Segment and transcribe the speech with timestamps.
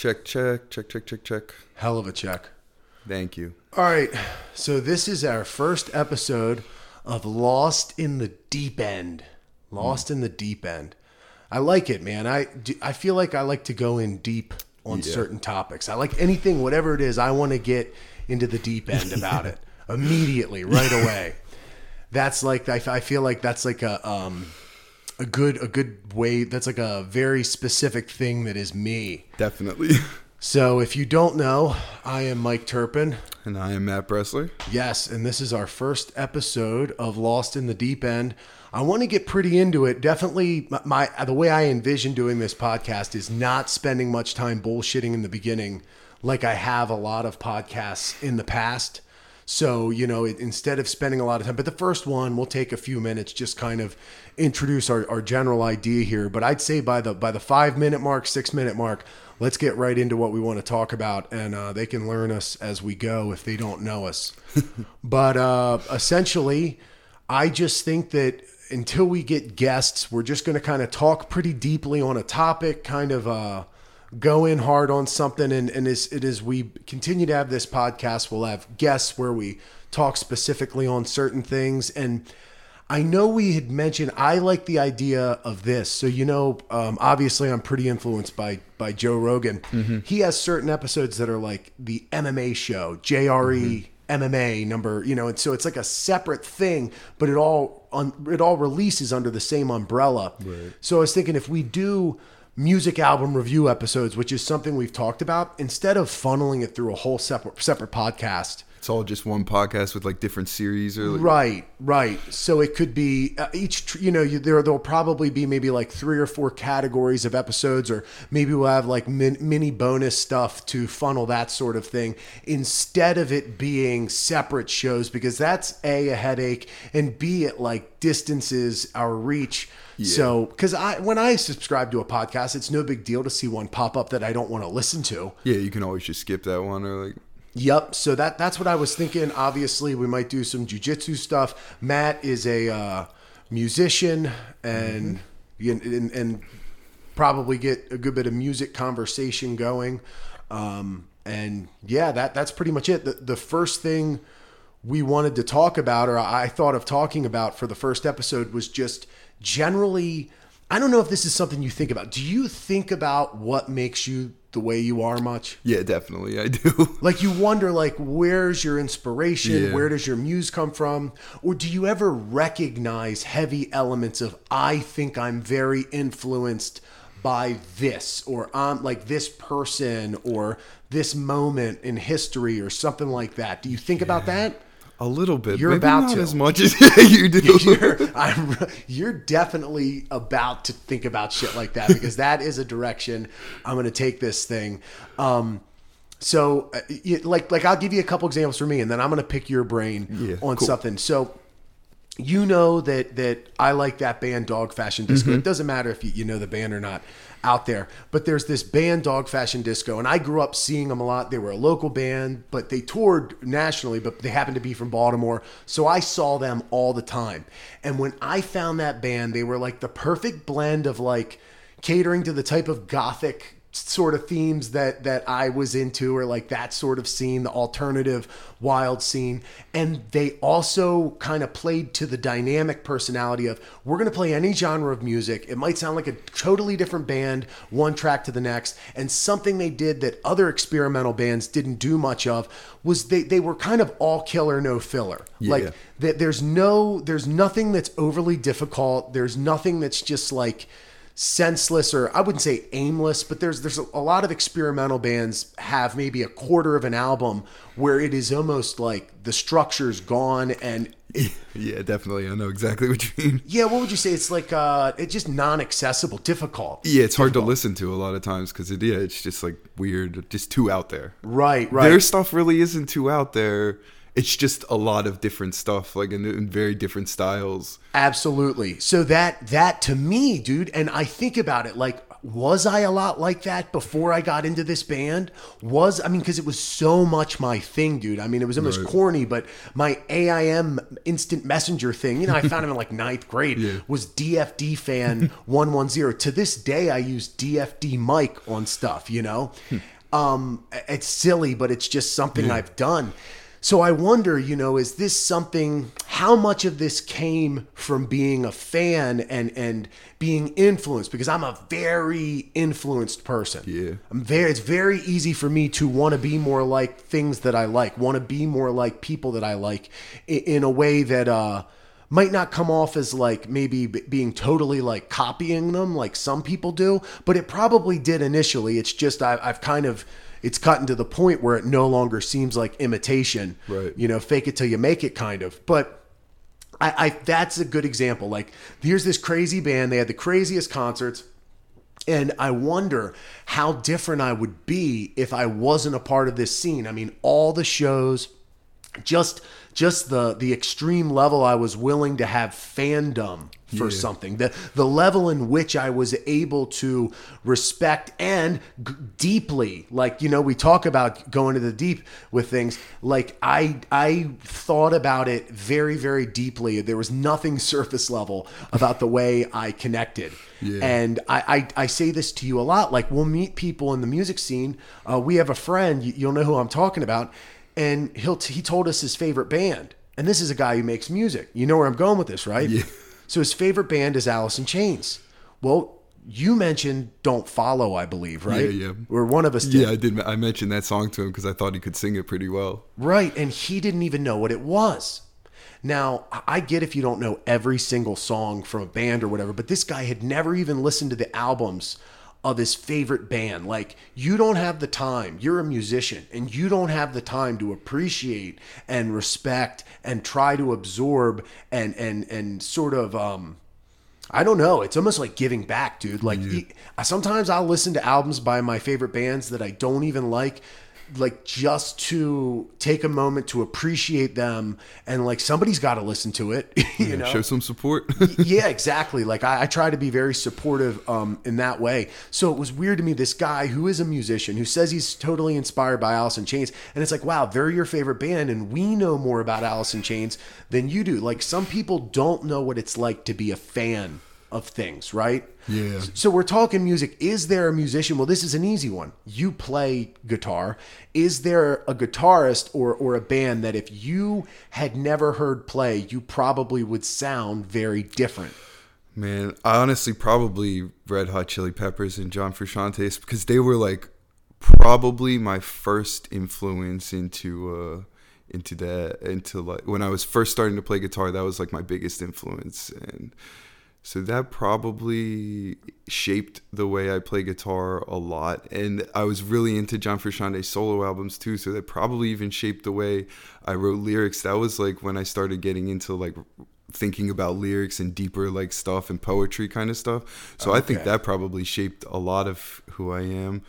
[0.00, 1.54] Check, check, check, check, check, check.
[1.74, 2.48] Hell of a check.
[3.06, 3.52] Thank you.
[3.76, 4.08] All right.
[4.54, 6.64] So this is our first episode
[7.04, 9.24] of Lost in the Deep End.
[9.70, 10.94] Lost in the Deep End.
[11.50, 12.26] I like it, man.
[12.26, 14.54] I do- I feel like I like to go in deep
[14.86, 15.12] on Yeah.
[15.12, 15.90] certain topics.
[15.90, 17.18] I like anything, whatever it is.
[17.18, 17.94] I want to get
[18.26, 19.58] into the deep end about it
[19.90, 21.34] immediately, right away.
[22.10, 24.46] That's like I, I feel like that's like a um
[25.20, 26.44] a good a good way.
[26.44, 29.26] That's like a very specific thing that is me.
[29.36, 29.90] Definitely.
[30.42, 33.16] So if you don't know, I am Mike Turpin.
[33.44, 34.50] And I am Matt Bressler.
[34.72, 38.34] Yes, and this is our first episode of Lost in the Deep End.
[38.72, 40.00] I want to get pretty into it.
[40.00, 44.62] Definitely, my, my the way I envision doing this podcast is not spending much time
[44.62, 45.82] bullshitting in the beginning,
[46.22, 49.02] like I have a lot of podcasts in the past.
[49.50, 52.36] So you know, it, instead of spending a lot of time, but the first one
[52.36, 53.96] we'll take a few minutes, just kind of
[54.36, 56.28] introduce our, our general idea here.
[56.28, 59.04] But I'd say by the by the five minute mark, six minute mark,
[59.40, 62.30] let's get right into what we want to talk about, and uh, they can learn
[62.30, 64.32] us as we go if they don't know us.
[65.02, 66.78] but uh, essentially,
[67.28, 71.28] I just think that until we get guests, we're just going to kind of talk
[71.28, 73.64] pretty deeply on a topic, kind of uh,
[74.18, 75.52] go in hard on something.
[75.52, 79.32] And, and as, it is we continue to have this podcast, we'll have guests where
[79.32, 79.58] we
[79.90, 81.90] talk specifically on certain things.
[81.90, 82.32] And
[82.88, 85.90] I know we had mentioned I like the idea of this.
[85.90, 89.62] So you know, um, obviously I'm pretty influenced by by Joe Rogan.
[90.04, 95.28] He has certain episodes that are like the MMA show, JRE MMA number, you know,
[95.28, 97.86] and so it's like a separate thing, but it all
[98.26, 100.32] it all releases under the same umbrella.
[100.80, 102.18] So I was thinking if we do
[102.60, 106.92] music album review episodes, which is something we've talked about, instead of funneling it through
[106.92, 111.08] a whole separate separate podcast, It's all just one podcast with like different series or
[111.08, 112.18] like, Right, right.
[112.32, 115.70] So it could be uh, each, tr- you know, you, there there'll probably be maybe
[115.70, 120.16] like three or four categories of episodes, or maybe we'll have like min, mini bonus
[120.16, 122.14] stuff to funnel that sort of thing
[122.44, 128.00] instead of it being separate shows because that's a a headache and b it like
[128.00, 129.68] distances our reach.
[130.02, 133.46] So, because I when I subscribe to a podcast, it's no big deal to see
[133.46, 135.32] one pop up that I don't want to listen to.
[135.44, 137.16] Yeah, you can always just skip that one or like
[137.54, 137.94] Yep.
[137.94, 139.32] So that that's what I was thinking.
[139.32, 141.76] Obviously, we might do some jujitsu stuff.
[141.80, 143.06] Matt is a uh,
[143.50, 144.30] musician
[144.62, 145.18] and,
[145.58, 146.42] and and
[147.16, 150.00] probably get a good bit of music conversation going.
[150.50, 153.04] Um, and yeah, that that's pretty much it.
[153.04, 154.20] The, the first thing
[154.84, 158.52] we wanted to talk about, or I thought of talking about for the first episode,
[158.52, 159.06] was just
[159.40, 160.30] generally.
[160.70, 162.10] I don't know if this is something you think about.
[162.12, 165.58] Do you think about what makes you the way you are much?
[165.62, 166.96] Yeah, definitely I do.
[167.00, 169.72] like you wonder like where's your inspiration Yeah.
[169.74, 174.78] where does your muse come from or do you ever recognize heavy elements of i
[174.80, 176.80] think i'm very influenced
[177.22, 180.58] by this or i'm like this person or
[180.90, 184.60] this moment in history or something like that do you think about that
[185.02, 185.58] A little bit.
[185.58, 186.20] You're Maybe about not to.
[186.20, 186.78] as much as
[187.10, 187.40] you do.
[187.62, 188.56] you're, I'm,
[188.86, 193.28] you're definitely about to think about shit like that because that is a direction
[193.64, 194.82] I'm going to take this thing.
[195.18, 195.62] Um,
[196.18, 199.00] so, uh, you, like, like I'll give you a couple examples for me, and then
[199.00, 200.66] I'm going to pick your brain Yeah, on cool.
[200.66, 200.98] something.
[200.98, 201.34] So,
[202.18, 205.30] you know that that I like that band Dog Fashion Disco.
[205.30, 205.38] Mm-hmm.
[205.38, 207.02] It doesn't matter if you, you know the band or not
[207.42, 211.00] out there, but there's this band Dog Fashion Disco, and I grew up seeing them
[211.00, 211.30] a lot.
[211.30, 214.90] They were a local band, but they toured nationally, but they happened to be from
[214.90, 217.44] Baltimore, so I saw them all the time.
[217.82, 221.40] And when I found that band, they were like the perfect blend of like
[221.80, 226.24] catering to the type of gothic sort of themes that that I was into or
[226.24, 228.26] like that sort of scene the alternative
[228.60, 229.42] wild scene.
[229.72, 234.34] And they also kind of played to the dynamic personality of we're going to play
[234.34, 235.46] any genre of music.
[235.48, 238.76] It might sound like a totally different band one track to the next.
[238.96, 242.48] And something they did that other experimental bands didn't do much of
[242.82, 245.24] was they they were kind of all killer no filler.
[245.40, 249.12] Like that there's no there's nothing that's overly difficult.
[249.12, 250.66] There's nothing that's just like
[251.20, 255.94] senseless or I wouldn't say aimless, but there's there's a, lot of experimental bands have
[255.94, 257.44] maybe a quarter of an album
[257.76, 260.96] where it is almost like the structure's gone and
[261.54, 262.26] yeah, definitely.
[262.26, 263.42] I know exactly what you mean.
[263.44, 264.12] yeah, what would you say?
[264.12, 266.80] It's like uh it's just non-accessible, difficult.
[266.86, 269.42] Yeah, it's hard to listen to a lot of times because it, yeah, it's just
[269.42, 271.12] like weird, just too out there.
[271.22, 271.90] Right, right.
[271.90, 273.78] Their stuff really isn't too out there.
[274.14, 277.78] It's just a lot of different stuff, like in, in very different styles.
[277.94, 278.78] Absolutely.
[278.80, 282.90] So that that to me, dude, and I think about it like was I a
[282.90, 285.30] lot like that before I got into this band?
[285.62, 288.18] Was I mean, because it was so much my thing, dude.
[288.18, 288.88] I mean, it was almost Right.
[288.88, 293.26] corny, but my AIM instant messenger thing, you know, I found him in like ninth
[293.26, 293.78] grade, Yeah.
[293.88, 296.18] was DFD fan 110.
[296.18, 299.52] To this day, I use DFD mic on stuff, you know?
[300.12, 303.12] Um, it's silly, but it's just something I've done.
[303.62, 305.92] So I wonder, you know, is this something?
[306.06, 311.12] How much of this came from being a fan and and being influenced?
[311.12, 313.62] Because I'm a very influenced person.
[313.66, 313.94] Yeah.
[314.10, 314.50] I'm very.
[314.50, 317.98] It's very easy for me to want to be more like things that I like.
[317.98, 319.90] Want to be more like people that I like,
[320.26, 321.64] in, in a way that uh,
[322.10, 326.42] might not come off as like maybe b- being totally like copying them, like some
[326.42, 327.00] people do.
[327.24, 328.78] But it probably did initially.
[328.78, 330.04] It's just I, I've kind of
[330.42, 333.56] it's gotten to the point where it no longer seems like imitation.
[333.68, 333.92] Right.
[333.96, 335.64] You know, fake it till you make it, kind of.
[335.66, 336.04] But
[336.80, 338.28] I, I that's a good example.
[338.28, 339.92] Like, here's this crazy band.
[339.92, 341.24] They had the craziest concerts.
[342.08, 343.14] And I wonder
[343.44, 346.86] how different I would be if I wasn't a part of this scene.
[346.86, 348.30] I mean, all the shows,
[349.04, 349.42] just
[349.84, 353.38] just the the extreme level I was willing to have fandom
[353.78, 354.00] for Yeah.
[354.04, 354.36] something.
[354.36, 356.90] The the level in which I was able to
[357.44, 362.50] respect and g- deeply, like you know, we talk about going to the deep with
[362.50, 362.78] things.
[363.00, 364.30] Like I I
[364.66, 366.80] thought about it very very deeply.
[366.82, 370.32] There was nothing surface level about the way I connected.
[370.60, 370.84] Yeah.
[370.84, 371.38] And I,
[371.76, 372.92] I I say this to you a lot.
[372.92, 374.76] Like we'll meet people in the music scene.
[375.10, 376.02] Uh, we have a friend.
[376.02, 377.32] You, you'll know who I'm talking about.
[377.80, 379.94] And he'll t- he told us his favorite band.
[380.18, 381.48] And this is a guy who makes music.
[381.54, 382.68] You know where I'm going with this, right?
[382.68, 382.82] Yeah.
[383.26, 385.20] So his favorite band is Alice in Chains.
[385.62, 385.96] Well,
[386.26, 388.70] you mentioned "Don't Follow," I believe, right?
[388.70, 388.92] Yeah, yeah.
[389.08, 389.82] Or one of us did.
[389.82, 390.20] Yeah, I did.
[390.20, 392.84] I mentioned that song to him because I thought he could sing it pretty well.
[392.98, 393.34] Right.
[393.36, 395.22] And he didn't even know what it was.
[395.82, 399.54] Now, I get if you don't know every single song from a band or whatever,
[399.54, 401.98] but this guy had never even listened to the albums
[402.42, 403.66] of his favorite band.
[403.66, 405.38] Like, you don't have the time.
[405.40, 408.58] You're a musician and you don't have the time to appreciate
[408.88, 413.56] and respect and try to absorb and and and sort of um
[414.30, 414.82] I don't know.
[414.82, 416.22] It's almost like giving back, dude.
[416.22, 416.68] Like e-
[417.02, 420.62] sometimes I'll listen to albums by my favorite bands that I don't even like,
[421.18, 424.78] like just to take a moment to appreciate them.
[425.06, 427.26] And like somebody's got to listen to it, you know?
[427.26, 428.12] Show some support.
[428.38, 429.24] yeah, exactly.
[429.24, 432.08] Like I, I try to be very supportive um, in that way.
[432.30, 433.12] So it was weird to me.
[433.12, 436.72] This guy who is a musician who says he's totally inspired by Alice in Chains,
[436.94, 440.02] and it's like, wow, they're your favorite band, and we know more about Alice in
[440.02, 440.38] Chains
[440.70, 441.20] than you do.
[441.20, 444.20] Like some people don't know what it's like to be a fan
[444.52, 445.48] of things, right?
[445.68, 446.00] Yeah.
[446.14, 447.16] So we're talking music.
[447.20, 448.16] Is there a musician?
[448.18, 449.12] Well, this is an easy one.
[449.26, 450.76] You play guitar.
[451.14, 456.06] Is there a guitarist or or a band that if you had never heard play,
[456.08, 458.54] you probably would sound very different?
[459.14, 464.08] Man, I honestly probably Red Hot Chili Peppers and John Frusciante because they were like
[464.60, 468.02] probably my first influence into uh
[468.50, 471.72] into that into like when I was first starting to play guitar that was like
[471.72, 473.34] my biggest influence and
[474.02, 475.76] so that probably
[476.08, 480.68] shaped the way I play guitar a lot and I was really into John Frusciante's
[480.68, 483.26] solo albums too so that probably even shaped the way
[483.64, 486.34] I wrote lyrics that was like when I started getting into like
[486.92, 490.54] thinking about lyrics and deeper like stuff and poetry kind of stuff.
[490.58, 493.62] So I think that probably shaped a lot of who I am.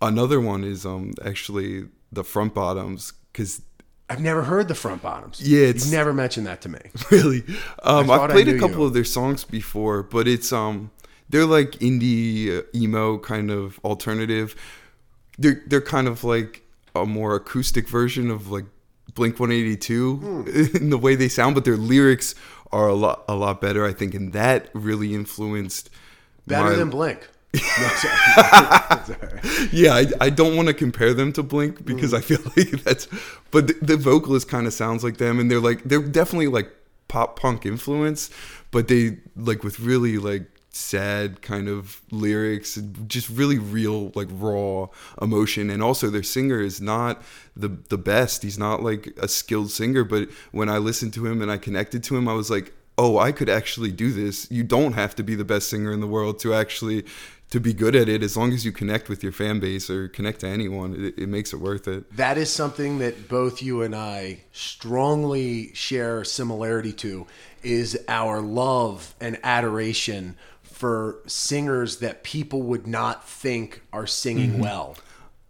[0.00, 3.62] Another one is um actually the front bottoms because
[4.08, 5.40] I've never heard the front bottoms.
[5.40, 6.78] Yeah, it's- You've never mentioned that to me.
[7.10, 7.42] really
[7.82, 8.84] um I I've played a couple you.
[8.84, 10.90] of their songs before, but it's um
[11.28, 14.54] they're like indie uh, emo kind of alternative.
[15.38, 16.62] They're they're kind of like
[16.94, 18.64] a more acoustic version of like
[19.14, 20.42] Blink 182 Hmm.
[20.76, 22.34] in the way they sound, but their lyrics
[22.72, 25.90] are a lot a lot better, I think, and that really influenced
[26.46, 27.28] Better my- than Blink.
[27.54, 29.04] No, sorry.
[29.04, 29.68] Sorry.
[29.72, 32.18] yeah, I, I don't want to compare them to Blink because mm.
[32.18, 33.08] I feel like that's,
[33.50, 36.70] but the, the vocalist kind of sounds like them, and they're like they're definitely like
[37.08, 38.30] pop punk influence,
[38.70, 44.28] but they like with really like sad kind of lyrics, and just really real like
[44.32, 44.88] raw
[45.22, 47.22] emotion, and also their singer is not
[47.56, 48.42] the the best.
[48.42, 52.02] He's not like a skilled singer, but when I listened to him and I connected
[52.04, 52.72] to him, I was like.
[52.98, 54.50] Oh, I could actually do this.
[54.50, 57.04] You don't have to be the best singer in the world to actually
[57.50, 60.08] to be good at it as long as you connect with your fan base or
[60.08, 63.82] connect to anyone it, it makes it worth it That is something that both you
[63.82, 67.26] and I strongly share similarity to
[67.62, 74.60] is our love and adoration for singers that people would not think are singing Mm-hmm.
[74.62, 74.96] well.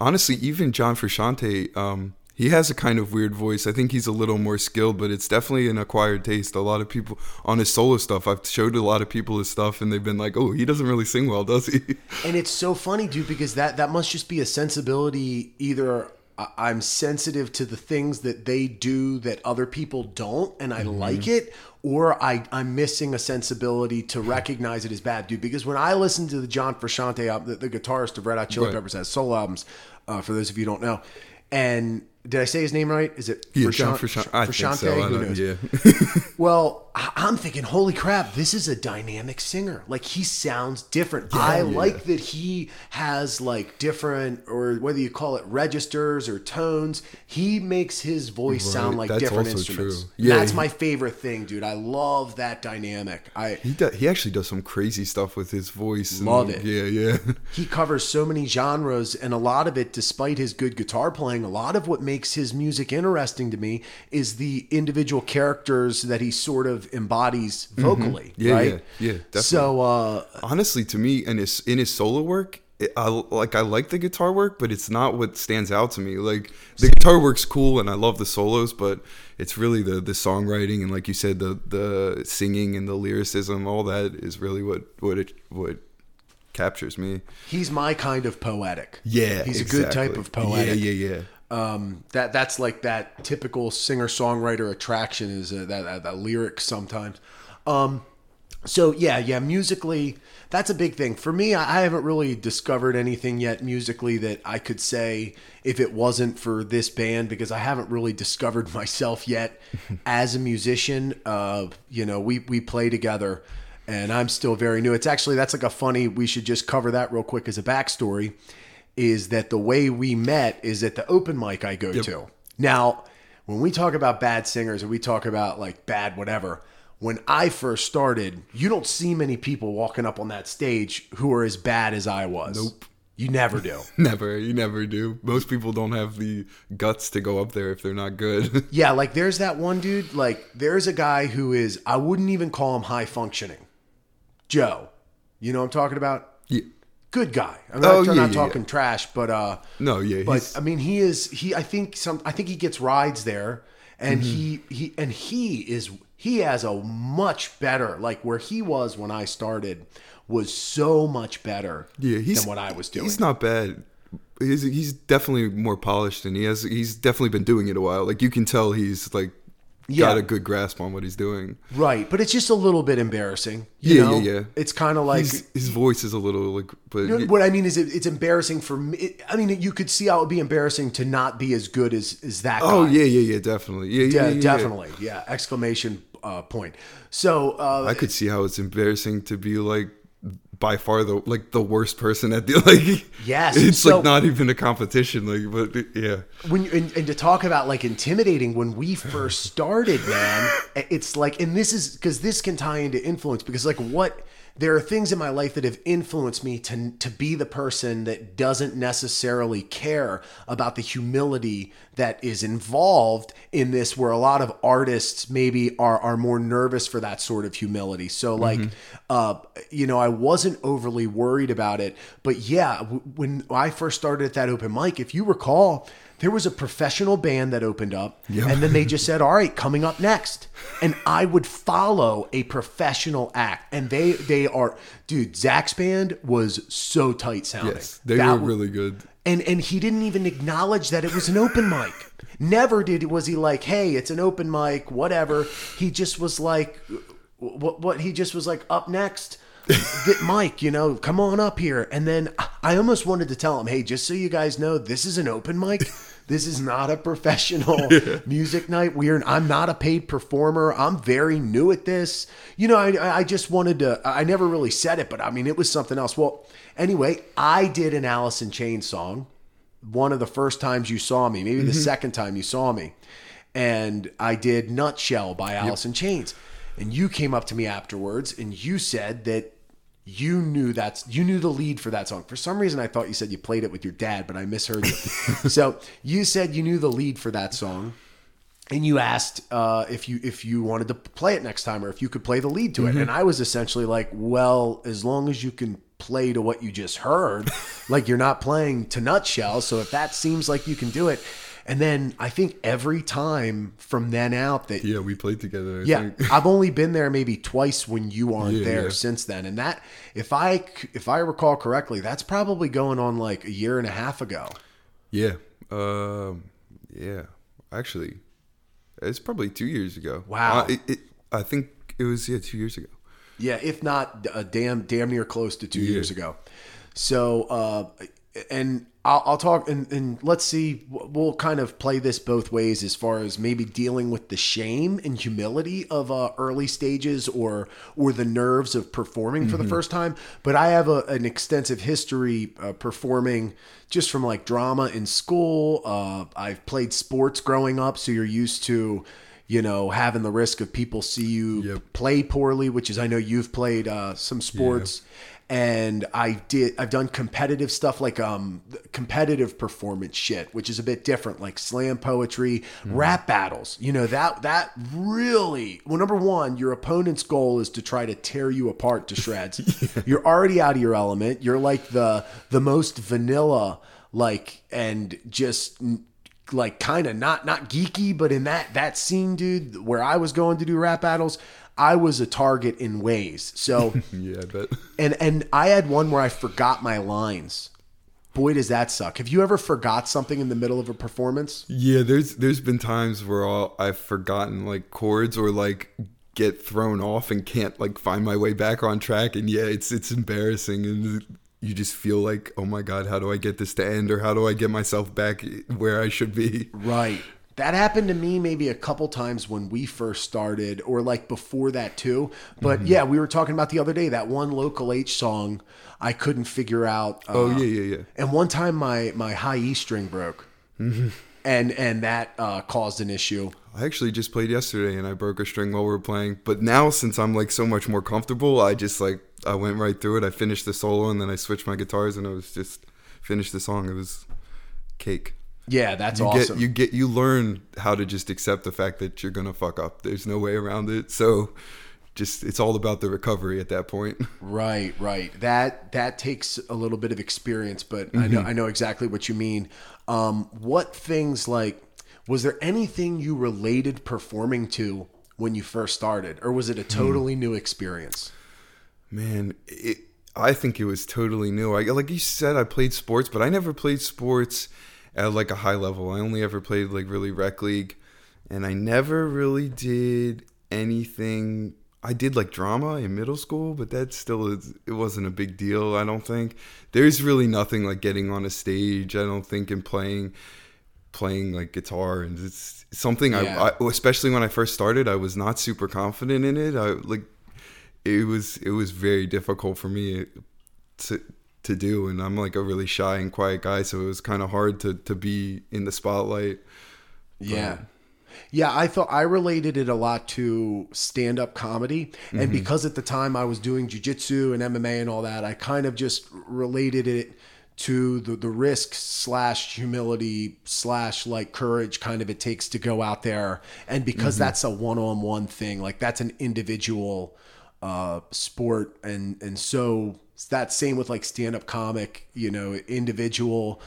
[0.00, 3.66] honestly even john frusciante um He has a kind of weird voice.
[3.66, 6.55] I think he's a little more skilled, but it's definitely an acquired taste.
[6.55, 9.50] A lot of people on his solo stuff, I've showed a lot of people his
[9.50, 11.81] stuff, and they've been like, "Oh, he doesn't really sing well, does he?"
[12.26, 15.55] And it's so funny, dude, because that that must just be a sensibility.
[15.59, 20.75] Either I- I'm sensitive to the things that they do that other people don't, and
[20.75, 25.40] I like it, or I I'm missing a sensibility to recognize it as bad, dude.
[25.40, 28.66] Because when I listen to the John Frusciante the, the guitarist of Red Hot Chili
[28.66, 28.75] Right.
[28.75, 29.64] Peppers has solo albums,
[30.07, 31.00] uh, for those of you who don't know,
[31.50, 33.12] and did I say his name right?
[33.16, 33.73] Is it Yeah, Frusciante?
[33.76, 34.28] John Frusciante.
[34.33, 35.02] I think so.
[35.02, 35.38] Who knows?
[35.38, 36.23] yeah.
[36.38, 39.85] Well, I'm thinking, holy crap, this is a dynamic singer.
[39.87, 41.35] Like he sounds different.
[41.35, 41.62] I yeah.
[41.65, 47.61] like that he has like different, or whether you call it registers or tones, he
[47.61, 50.05] makes his voice sound like that's different instruments.
[50.05, 50.11] true.
[50.17, 51.62] Yeah, that's he- my favorite thing, dude.
[51.62, 53.25] I love that dynamic.
[53.37, 56.19] I He he actually does some crazy stuff with his voice.
[56.19, 56.65] and- Love it.
[56.65, 57.19] Yeah, yeah.
[57.53, 61.45] he covers so many genres and a lot of it despite his good guitar playing
[61.45, 66.23] a lot of what makes his music interesting to me is the individual characters that
[66.23, 68.43] he sort of embodies vocally Mm-hmm.
[68.43, 69.43] Yeah, right yeah, yeah, definitely.
[69.43, 73.61] so uh Honestly, to me, in his in his solo work, it, I like I
[73.61, 76.16] like the guitar work, but it's not what stands out to me.
[76.19, 79.00] Like the guitar work's cool, and I love the solos, but
[79.38, 83.66] it's really the the songwriting and, like you said, the the singing and the lyricism.
[83.66, 85.78] All that is really what what it what
[86.52, 87.21] captures me.
[87.47, 91.23] he's my kind of poetic Yeah, he's a good type of poetic Yeah, yeah, yeah.
[91.50, 96.61] Um that that's like that typical singer songwriter attraction is uh, that, that that lyric
[96.61, 97.21] sometimes.
[97.67, 98.03] Um
[98.65, 100.19] so yeah yeah musically
[100.50, 101.15] that's a big thing.
[101.15, 105.79] For me I, I haven't really discovered anything yet musically that i could say if
[105.79, 109.61] it wasn't for this band because i haven't really discovered myself yet
[110.05, 111.21] as a musician.
[111.25, 113.45] Uh you know we we play together
[113.87, 114.95] and i'm still very new.
[114.95, 117.62] It's actually that's like a funny we should just cover that real quick as a
[117.62, 118.33] backstory
[118.97, 122.26] is that the way we met is at the open mic I go to.
[122.59, 123.05] Now,
[123.45, 126.62] when we talk about bad singers and we talk about like bad whatever,
[126.99, 131.33] when I first started, you don't see many people walking up on that stage who
[131.33, 132.57] are as bad as I was.
[132.57, 132.85] Nope.
[133.19, 133.81] You never do.
[133.97, 135.19] Never, you never do.
[135.23, 136.45] Most people don't have the
[136.76, 138.67] guts to go up there if they're not good.
[138.71, 142.50] yeah, like there's that one dude, like there's a guy who is I wouldn't even
[142.50, 143.67] call him high functioning.
[144.49, 144.91] Joe.
[145.41, 146.31] You know what I'm talking about?
[146.49, 146.61] yeah.
[147.17, 147.57] Good guy.
[147.73, 150.61] I'm not, Oh, yeah, not yeah, talking trash, but uh No, yeah, but he's I
[150.61, 151.55] mean, he is he.
[151.55, 152.21] I think some.
[152.29, 153.63] I think he gets rides there,
[153.99, 154.37] and Mm-hmm.
[154.69, 155.47] he he and he
[155.77, 155.91] is
[156.27, 156.75] he has a
[157.23, 159.87] much better like where he was when I started
[160.29, 163.05] was so much better yeah, he's than what I was doing.
[163.07, 163.83] He's not bad.
[164.41, 168.05] He's he's definitely more polished, and he has he's definitely been doing it a while.
[168.05, 169.31] Like you can tell, he's like
[169.88, 170.07] Yeah.
[170.07, 171.57] got a good grasp on what he's doing.
[171.75, 173.66] right, but it's just a little bit embarrassing.
[173.81, 174.19] You Yeah, know?
[174.19, 174.40] yeah, yeah.
[174.57, 175.21] It's kind of like.
[175.21, 177.95] He's, his voice is a little like, but you know, what I mean is, it,
[177.95, 178.99] it's embarrassing for me.
[178.99, 181.69] It, I mean, you could see how it would be embarrassing to not be as
[181.69, 182.62] good as as that.
[182.64, 182.93] oh guy.
[182.93, 184.40] yeah, yeah, yeah, definitely, yeah, yeah, Yeah, yeah, yeah.
[184.40, 184.90] definitely.
[185.00, 186.75] Yeah, exclamation uh, point.
[187.11, 189.88] So uh, I could see how it's embarrassing to be like
[190.59, 193.06] by far the like the worst person at the like.
[193.26, 195.26] Yes, it's so- like not even a competition.
[195.26, 199.42] Like, but yeah, when you, and, and to talk about like intimidating when we first
[199.45, 200.50] started man
[200.90, 204.26] it's like and this is because this can tie into influence because like what
[204.59, 208.05] there are things in my life that have influenced me to to be the person
[208.05, 214.41] that doesn't necessarily care about the humility that is involved in this where a lot
[214.43, 218.09] of artists maybe are are more nervous for that sort of humility.
[218.09, 218.61] So like
[219.11, 219.37] uh
[219.71, 224.25] you know I wasn't overly worried about it but yeah w- when I first started
[224.25, 225.89] at that open mic if you recall
[226.21, 229.55] there was a professional band that opened up and then they just said all right
[229.55, 230.49] coming up next.
[230.83, 236.73] And i would follow a professional act and they they are dude zach's band was
[236.73, 237.75] so tight sounding.
[237.77, 239.03] Yes, they That were really good.
[239.25, 241.93] and and he didn't even acknowledge that it was an open mic.
[242.39, 245.47] Never did was he like hey it's an open mic whatever.
[245.79, 246.81] He just was like
[247.39, 248.01] what what?
[248.01, 251.89] He just was like up next Th- Mike, you know, come on up here.
[251.91, 252.33] And then
[252.63, 255.29] I almost wanted to tell him, hey, just so you guys know, this is an
[255.29, 255.83] open mic.
[256.29, 257.89] This is not a professional
[258.27, 258.97] music night.
[258.97, 260.75] We're I'm not a paid performer.
[260.75, 262.27] I'm very new at this.
[262.57, 264.01] You know, I I just wanted to.
[264.05, 266.19] I never really said it, but I mean, it was something else.
[266.19, 266.45] Well,
[266.77, 269.29] anyway, I did an Allison Chain song.
[269.89, 271.81] One of the first times you saw me, maybe the mm-hmm.
[271.81, 272.95] second time you saw me,
[273.55, 276.35] and I did Nutshell by Alice in Chains.
[276.77, 279.56] And you came up to me afterwards and you said that
[280.09, 282.23] you knew that's you knew the lead for that song.
[282.29, 284.47] For some reason I thought you said you played it with your dad, but I
[284.47, 284.93] misheard you.
[285.51, 287.93] so you said you knew the lead for that song.
[288.69, 291.89] And you asked uh, if you if you wanted to play it next time or
[291.89, 292.97] if you could play the lead to it.
[292.97, 296.73] And I was essentially like, well, as long as you can play to what you
[296.73, 297.51] just heard,
[297.89, 299.61] like you're not playing to nutshell.
[299.61, 301.21] So if that seems like you can do it.
[301.69, 305.81] And then I think every time from then out that Yeah, we played together.
[305.81, 306.11] I yeah.
[306.31, 308.91] I've only been there maybe twice when you aren't Yeah, there yeah.
[308.91, 309.45] since then.
[309.45, 309.83] And that,
[310.15, 313.91] if I if I recall correctly, that's probably going on like a year and a
[313.91, 314.49] half ago.
[315.11, 315.35] Yeah.
[315.71, 316.45] Um,
[316.95, 317.23] yeah.
[317.73, 318.19] Actually,
[319.03, 320.25] it's probably two years ago.
[320.29, 320.61] Wow.
[320.61, 320.99] Uh, it, it,
[321.33, 321.69] I think
[321.99, 322.89] it was yeah two years ago.
[323.39, 326.37] Yeah, if not a damn damn near close to two years ago.
[326.95, 327.85] So, uh,
[328.51, 330.85] and I'll, I'll talk and, and let's see.
[330.91, 335.01] We'll kind of play this both ways as far as maybe dealing with the shame
[335.05, 339.93] and humility of uh, early stages or or the nerves of performing for the first
[339.93, 340.17] time.
[340.43, 343.55] But I have a, an extensive history uh, performing
[343.91, 345.83] just from like drama in school.
[345.85, 349.05] Uh, I've played sports growing up, so you're used to
[349.47, 351.83] you know having the risk of people see you Yep.
[351.93, 355.03] play poorly, which is I know you've played uh, some sports,
[355.49, 358.62] and I did I've done competitive stuff like um
[358.93, 363.76] competitive performance shit, which is a bit different, like slam poetry, rap battles.
[363.81, 365.99] You know that that really well.
[365.99, 369.61] Number one, your opponent's goal is to try to tear you apart to shreds.
[370.07, 371.43] You're already out of your element.
[371.43, 373.79] You're like the the most vanilla,
[374.12, 375.81] like and just
[376.53, 380.33] like kind of not not geeky, but in that that scene, dude, where I was
[380.33, 381.38] going to do rap battles,
[381.78, 383.52] I was a target in ways.
[383.54, 384.68] So Yeah, I bet.
[384.99, 387.71] and and I had one where I forgot my lines.
[388.35, 389.16] Boy, does that suck.
[389.16, 391.64] Have you ever forgot something in the middle of a performance?
[391.68, 395.95] Yeah, there's there's been times where I'll, I've forgotten like chords or like
[396.35, 399.90] get thrown off and can't like find my way back on track, and yeah, it's
[399.90, 401.25] it's embarrassing, and
[401.62, 404.18] you just feel like, oh my god, how do I get this to end, or
[404.21, 405.42] how do I get myself back
[405.75, 406.68] where I should be?
[406.75, 407.23] Right.
[407.57, 411.71] That happened to me maybe a couple times when we first started, or like before
[411.73, 412.31] that too.
[412.61, 412.87] But Mm-hmm.
[412.89, 415.63] yeah, we were talking about the other day that one local H song
[416.01, 417.25] I couldn't figure out.
[417.29, 418.03] Uh, Oh yeah, yeah, yeah.
[418.17, 420.47] And one time my my high E string broke,
[420.79, 421.09] Mm-hmm.
[421.47, 423.51] and and that uh, caused an issue.
[423.75, 426.41] I actually just played yesterday and I broke a string while we were playing.
[426.45, 429.99] But now since I'm like so much more comfortable, I just like I went right
[429.99, 430.25] through it.
[430.25, 432.85] I finished the solo and then I switched my guitars and I was just
[433.23, 433.89] finished the song.
[433.89, 434.25] It was
[434.99, 435.35] cake.
[435.69, 436.57] Yeah, that's You awesome.
[436.57, 439.79] get you get you learn how to just accept the fact that you're gonna fuck
[439.79, 440.03] up.
[440.03, 441.11] There's no way around it.
[441.11, 441.51] So
[442.15, 444.17] just it's all about the recovery at that point.
[444.41, 445.39] Right, right.
[445.41, 449.29] That that takes a little bit of experience, but I know I know exactly what
[449.29, 449.69] you mean.
[450.09, 451.83] Um, what things like
[452.29, 456.85] was there anything you related performing to when you first started, or was it a
[456.85, 458.33] totally new experience?
[459.11, 459.99] Man, it,
[460.35, 461.75] I think it was totally new.
[461.75, 464.69] I like you said, I played sports, but I never played sports
[465.17, 466.11] at like a high level.
[466.11, 467.97] I only ever played like really rec league,
[468.50, 471.75] and I never really did anything.
[472.02, 475.57] I did like drama in middle school, but that still is, it wasn't a big
[475.57, 475.97] deal.
[475.97, 476.57] I don't think
[476.93, 479.17] there's really nothing like getting on a stage.
[479.17, 480.35] I don't think and playing
[481.13, 483.59] playing like guitar and it's something Yeah.
[483.59, 486.89] I, I especially when I first started I was not super confident in it I
[486.91, 487.23] like
[488.05, 490.26] it was it was very difficult for me
[490.99, 491.23] to
[491.67, 494.43] to do and I'm like a really shy and quiet guy so it was kind
[494.43, 496.59] of hard to to be in the spotlight
[497.39, 497.79] Yeah.
[498.50, 502.13] Yeah, I thought I related it a lot to stand up comedy.
[502.33, 505.55] And because at the time I was doing jujitsu and MMA and all that, I
[505.55, 507.33] kind of just related it
[507.76, 513.02] to the, the risk slash humility slash like courage kind of it takes to go
[513.02, 513.61] out there.
[513.89, 517.37] And because that's a one on one thing, like that's an individual
[517.83, 518.97] uh, sport.
[519.02, 523.81] And, and so that's same with like stand up comic, you know, individual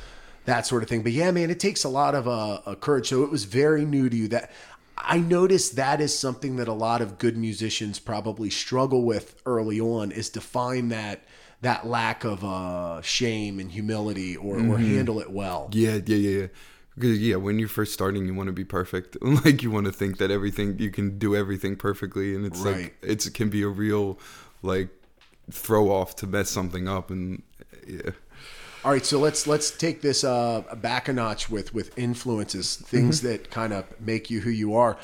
[0.46, 1.04] that sort of thing.
[1.04, 3.10] But yeah, man, it takes a lot of uh, courage.
[3.10, 4.28] So it was very new to you.
[4.30, 4.52] That
[4.98, 9.80] I noticed that is something that a lot of good musicians probably struggle with early
[9.80, 11.22] on is to find that
[11.62, 15.70] that lack of uh, shame and humility or, or handle it well.
[15.74, 16.48] yeah yeah yeah yeah
[16.96, 19.92] because yeah when you're first starting you want to be perfect like you want to
[19.92, 22.76] think that everything you can do everything perfectly and it's Right.
[22.84, 24.18] like it's it can be a real
[24.62, 24.90] like
[25.52, 27.44] throw off to mess something up and
[27.88, 28.12] yeah
[28.86, 33.22] All right, so let's let's take this uh, back a notch with with influences, things
[33.24, 34.98] that kind of make you who you are.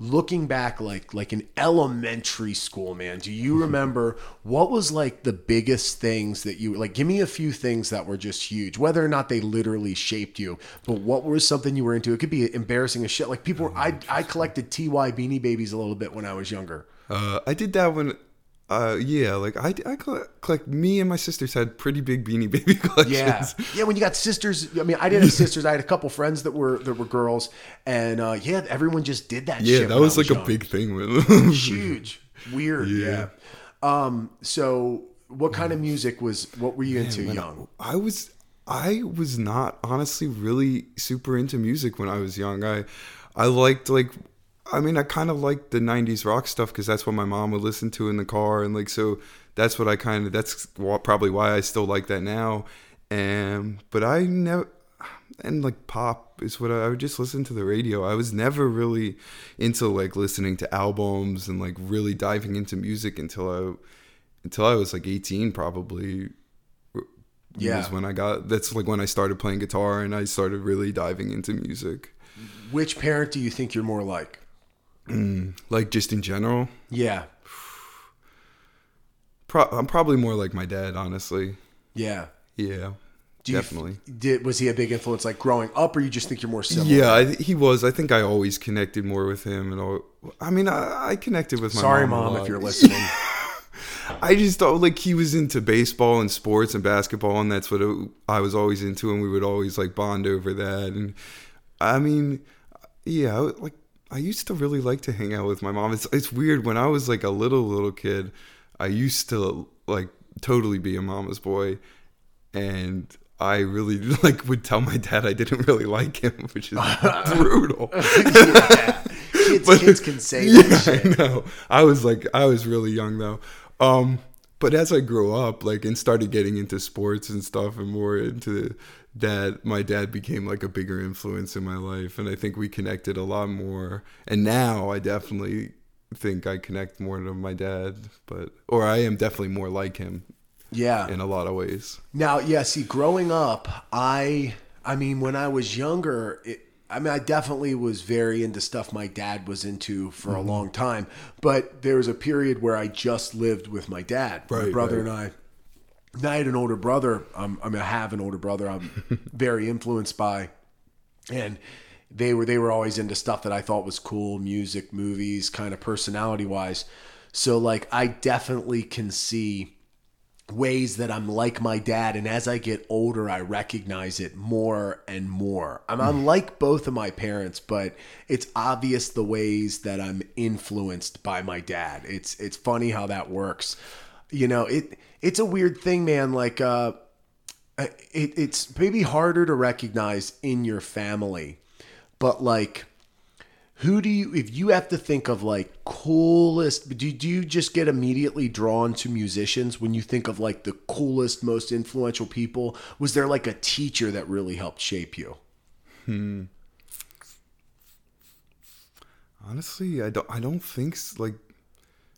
[0.00, 5.32] Looking back, like like an elementary school, man, do you remember what was like the
[5.32, 6.92] biggest things that you like?
[6.94, 10.40] Give me a few things that were just huge, whether or not they literally shaped
[10.40, 10.58] you.
[10.84, 12.12] But what was something you were into?
[12.12, 13.28] It could be embarrassing as shit.
[13.28, 16.50] Like people, were, I I collected Ty Beanie Babies a little bit when I was
[16.50, 16.88] younger.
[17.10, 18.16] Uh, I did that when,
[18.70, 22.48] uh, yeah, like I, I collect, collect, me and my sisters had pretty big Beanie
[22.50, 23.54] Baby collections.
[23.58, 23.82] Yeah, yeah.
[23.84, 25.66] When you got sisters, I mean, I didn't have sisters.
[25.66, 27.50] I had a couple friends that were that were girls,
[27.84, 29.62] and uh, yeah, everyone just did that.
[29.62, 31.50] Yeah, that I was like a big thing with them.
[31.50, 32.20] huge,
[32.52, 32.88] weird.
[32.88, 33.28] Yeah.
[33.82, 34.30] Um.
[34.42, 36.46] So, what kind of music was?
[36.58, 37.68] What were you into When young?
[37.80, 38.30] I was
[38.66, 42.62] I was not honestly really super into music when I was young.
[42.62, 42.84] I
[43.34, 44.12] I liked like
[44.72, 47.50] I mean I kind of like the 90s rock stuff cuz that's what my mom
[47.52, 49.18] would listen to in the car and like so
[49.54, 52.64] that's what I kind of that's probably why I still like that now.
[53.10, 54.68] And but I never
[55.42, 58.04] and like pop is what I, I would just listen to the radio.
[58.04, 59.16] I was never really
[59.58, 63.74] into like listening to albums and like really diving into music until I
[64.44, 66.30] until I was like 18 probably
[67.58, 67.78] Yeah.
[67.78, 70.92] was when I got that's like when I started playing guitar and I started really
[70.92, 72.14] diving into music.
[72.70, 74.38] Which parent do you think you're more like?
[75.10, 75.58] Mm.
[75.70, 77.24] Like just in general, Yeah.
[79.48, 81.56] pro- I'm probably more like my dad, honestly.
[81.94, 82.26] Yeah.
[82.56, 82.92] Yeah.
[83.42, 83.96] Do definitely.
[84.18, 86.62] did was he a big influence like growing up or you just think you're more
[86.62, 86.90] similar?
[86.94, 87.82] Yeah, I, he was.
[87.82, 90.04] I think I always connected more with him, and all.
[90.42, 93.00] I mean, I, I connected with my Sorry mom, mom if you're listening.
[94.20, 97.80] I just thought like he was into baseball and sports and basketball, and that's what
[97.80, 100.88] it, I was always into, and we would always like bond over that.
[100.92, 101.14] And
[101.80, 102.40] I mean,
[103.06, 103.72] yeah, like
[104.10, 105.92] I used to really like to hang out with my mom.
[105.92, 108.32] It's it's weird when I was like a little little kid,
[108.78, 110.08] I used to like
[110.40, 111.78] totally be a mama's boy,
[112.54, 113.06] and.
[113.42, 116.78] I really like would tell my dad I didn't really like him, which is
[117.34, 117.88] brutal.
[117.94, 119.02] Yeah.
[119.32, 121.18] Kids, But- kids can say yeah, that shit.
[121.18, 121.44] I know.
[121.70, 123.40] I was like, I was really young though.
[123.80, 124.18] Um,
[124.58, 128.18] but as I grew up, like, and started getting into sports and stuff, and more
[128.18, 128.74] into
[129.14, 132.68] that, my dad became like a bigger influence in my life, and I think we
[132.68, 134.04] connected a lot more.
[134.28, 135.72] And now I definitely
[136.14, 137.96] think I connect more to my dad,
[138.26, 140.24] but or I am definitely more like him
[140.72, 141.08] Yeah.
[141.08, 142.00] in a lot of ways.
[142.12, 147.12] Now, yeah, see, growing up, I, I mean, when I was younger, it, I mean,
[147.12, 150.38] I definitely was very into stuff my dad was into for Mm-hmm.
[150.38, 151.06] a long time.
[151.40, 154.42] But there was a period where I just lived with my dad.
[154.50, 155.06] my brother right.
[155.06, 155.30] and I.
[156.24, 157.24] I had an older brother.
[157.34, 158.68] Um, I mean, I have an older brother.
[158.68, 158.90] I'm
[159.32, 160.50] very influenced by,
[161.30, 161.58] and
[162.10, 165.72] they were they were always into stuff that I thought was cool, music, movies, kind
[165.72, 166.84] of personality wise.
[167.32, 169.76] So like, I definitely can see
[170.50, 175.02] ways that I'm like my dad, and as I get older, I recognize it more
[175.06, 175.82] and more.
[175.88, 177.94] I'm, I'm like both of my parents, but
[178.28, 182.02] it's obvious the ways that I'm influenced by my dad.
[182.04, 183.76] It's it's funny how that works.
[184.30, 186.32] You know, it it's a weird thing, man.
[186.32, 186.92] Like, uh,
[187.78, 191.58] it, it's maybe harder to recognize in your family,
[192.18, 192.86] but like
[193.76, 197.72] who do you if you have to think of like coolest do, do you just
[197.72, 202.76] get immediately drawn to musicians when you think of like the coolest most influential people
[202.98, 205.34] was there like a teacher that really helped shape you
[206.04, 206.42] hmm
[209.48, 210.26] Honestly, I don't.
[210.30, 211.34] I don't think like.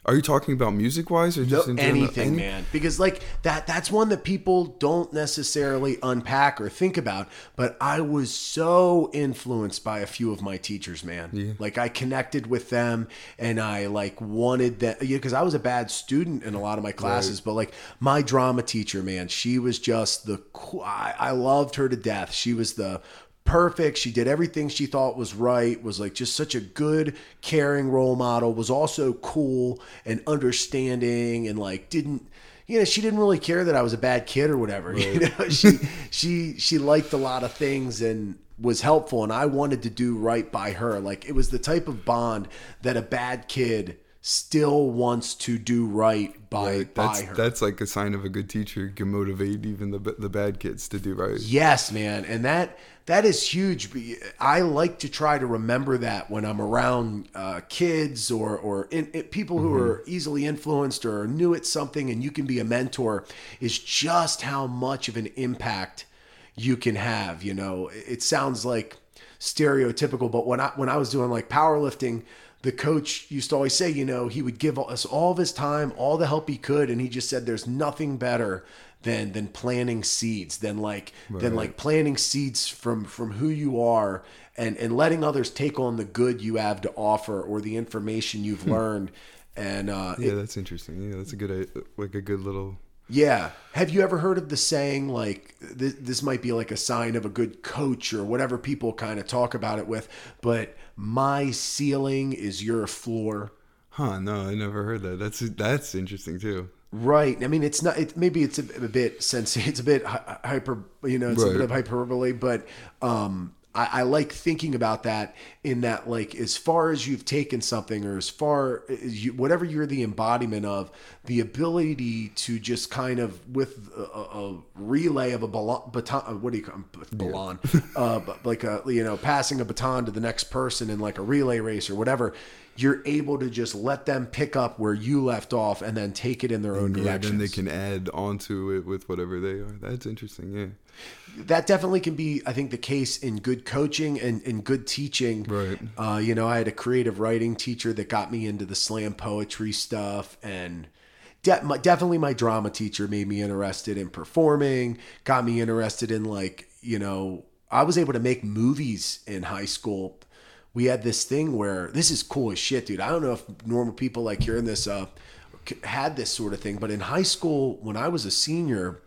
[0.04, 2.66] Are you talking about music wise or just in anything Any- man.
[2.72, 8.00] Because like that that's one that people don't necessarily unpack or think about but i
[8.00, 11.56] was so influenced by a few of my teachers man.
[11.58, 15.58] Like i connected with them and i like wanted that yeah because i was a
[15.58, 19.58] bad student in a lot of my classes but like my drama teacher man she
[19.58, 20.42] was just the
[20.84, 22.32] I, I loved her to death.
[22.32, 23.00] She was the
[23.44, 23.98] perfect.
[23.98, 28.16] She did everything she thought was right, was like just such a good, caring role
[28.16, 32.28] model, was also cool and understanding and like didn't
[32.68, 34.94] you know, she didn't really care that I was a bad kid or whatever.
[34.98, 35.78] You know, she
[36.10, 40.16] she she liked a lot of things and was helpful and I wanted to do
[40.16, 41.00] right by her.
[41.00, 42.48] Like it was the type of bond
[42.82, 47.34] that a bad kid still wants to do right by Right, by That's her.
[47.34, 48.92] that's like a sign of a good teacher.
[48.94, 51.40] Can motivate even the the bad kids to do right.
[51.40, 53.90] Yes, man, and that that is huge.
[54.38, 59.06] I like to try to remember that when I'm around uh, kids or or in,
[59.12, 62.64] in- people who are easily influenced or new at something, and you can be a
[62.64, 63.24] mentor.
[63.60, 66.06] Is just how much of an impact
[66.54, 67.42] you can have.
[67.42, 68.96] You know, it sounds like
[69.40, 72.22] stereotypical, but when I when I was doing like powerlifting.
[72.62, 75.50] The coach used to always say, you know, he would give us all of his
[75.50, 78.64] time, all the help he could, and he just said, "There's nothing better
[79.02, 84.22] than than planting seeds, than like than like planting seeds from from who you are
[84.56, 88.44] and and letting others take on the good you have to offer or the information
[88.44, 89.10] you've learned
[89.56, 91.00] and uh Yeah, that's interesting.
[91.10, 92.78] Yeah, that's a good like a good little.
[93.08, 96.76] yeah have you ever heard of the saying like this, this might be like a
[96.76, 100.08] sign of a good coach or whatever people kind of talk about it with
[100.40, 103.52] but my ceiling is your floor
[103.90, 104.18] Huh?
[104.20, 105.18] No, I never heard that.
[105.18, 106.70] That's that's interesting too.
[106.92, 107.42] Right.
[107.42, 107.98] I mean, it's not.
[107.98, 109.56] It maybe it's a, a bit sense.
[109.66, 110.84] It's a bit hy- hyper.
[111.02, 112.66] You know, it's a bit of hyperbole, but
[113.00, 117.60] um, I, I like thinking about that in that like as far as you've taken
[117.60, 120.90] something or as far as you whatever you're the embodiment of
[121.24, 126.52] the ability to just kind of with a, a relay of a baton, baton what
[126.52, 127.16] do you call it?
[127.16, 127.58] baton
[127.96, 131.22] uh, like a you know passing a baton to the next person in like a
[131.22, 132.34] relay race or whatever
[132.76, 136.42] you're able to just let them pick up where you left off and then take
[136.42, 137.32] it in their own Yeah, direction.
[137.32, 139.76] then they can add onto it with whatever they are.
[139.80, 140.52] That's interesting.
[140.56, 140.66] Yeah.
[141.44, 145.44] that definitely can be, I think, the case in good coaching and, and good teaching.
[145.44, 145.78] Right.
[145.98, 149.14] Uh, you know, I had a creative writing teacher that got me into the slam
[149.14, 150.86] poetry stuff, and
[151.42, 156.24] de- my, definitely my drama teacher made me interested in performing, got me interested in
[156.24, 160.18] like, you know, I was able to make movies in high school.
[160.74, 163.00] We had this thing where this is cool as shit, dude.
[163.00, 165.06] I don't know if normal people like hearing this uh,
[165.84, 169.00] had this sort of thing, but in high school, when I was a senior,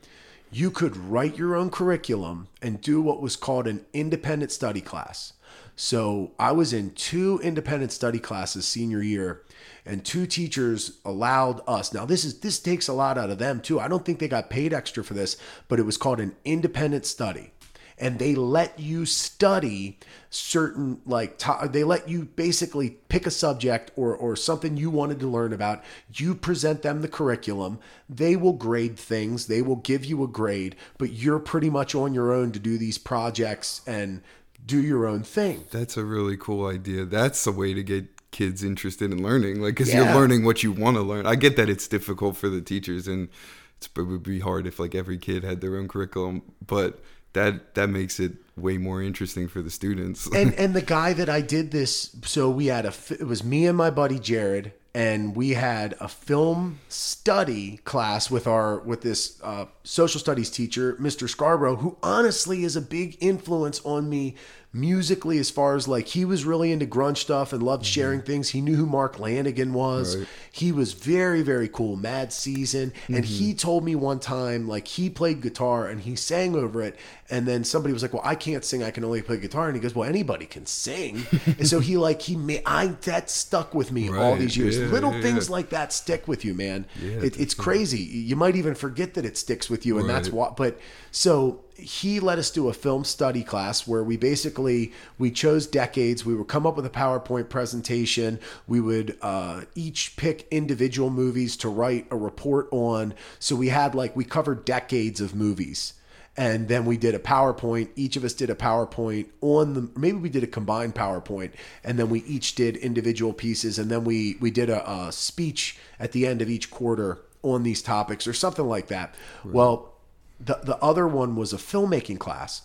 [0.51, 5.33] you could write your own curriculum and do what was called an independent study class.
[5.75, 9.41] So I was in two independent study classes senior year,
[9.85, 11.93] and two teachers allowed us.
[11.93, 13.79] Now this is this takes a lot out of them too.
[13.79, 15.35] I don't think they got paid extra for this,
[15.67, 17.51] but it was called an independent study
[17.97, 19.97] and they let you study
[20.29, 25.19] certain like to- they let you basically pick a subject or or something you wanted
[25.19, 25.81] to learn about
[26.13, 27.79] you present them the curriculum
[28.09, 32.13] they will grade things they will give you a grade but you're pretty much on
[32.13, 34.21] your own to do these projects and
[34.65, 37.05] do your own thing That's a really cool idea.
[37.05, 40.05] That's a way to get kids interested in learning, like because Yeah.
[40.05, 41.27] you're learning what you want to learn.
[41.27, 43.29] I get that it's difficult for the teachers, and
[43.77, 46.99] it's, it would be hard if like every kid had their own curriculum, but
[47.35, 50.27] that that makes it way more interesting for the students.
[50.35, 53.67] and and the guy that I did this, so we had a it was me
[53.67, 59.39] and my buddy Jared, and we had a film study class with our with this
[59.43, 61.29] uh, social studies teacher, Mr.
[61.29, 64.35] Scarborough, who honestly is a big influence on me
[64.75, 67.91] musically as far as like he was really into grunge stuff and loved mm-hmm.
[67.91, 68.49] sharing things.
[68.49, 70.17] He knew who mark Lanegan was.
[70.17, 70.27] Right.
[70.51, 71.95] he was very very cool.
[71.95, 72.91] Mad season.
[73.07, 73.57] And he mm-hmm.
[73.57, 76.97] told me one time like he played guitar and he sang over it.
[77.29, 78.83] And then somebody was like well i can't sing.
[78.83, 79.67] I can only play guitar.
[79.67, 81.25] And he goes well anybody can sing.
[81.45, 84.77] And so he like he made i that stuck with me all these years.
[84.77, 85.53] Yeah, little yeah, things yeah.
[85.53, 86.85] like that stick with you man.
[87.01, 87.99] It, it's crazy.
[87.99, 90.35] You might even forget that it sticks with you and that's Right.
[90.35, 90.79] what but
[91.11, 96.25] so he let us do a film study class where we basically we chose decades.
[96.25, 98.39] We would come up with a powerpoint presentation.
[98.67, 103.13] We would uh, each pick individual movies to write a report on.
[103.39, 105.93] So we had like we covered decades of movies.
[106.37, 107.91] And then we did a PowerPoint.
[107.95, 111.97] Each of us did a PowerPoint on the maybe we did a combined PowerPoint, and
[111.97, 116.11] then we each did individual pieces, and then we we did a, a speech at
[116.11, 119.15] the end of each quarter on these topics or something like that.
[119.45, 119.94] Well,
[120.39, 122.63] the the other one was a filmmaking class,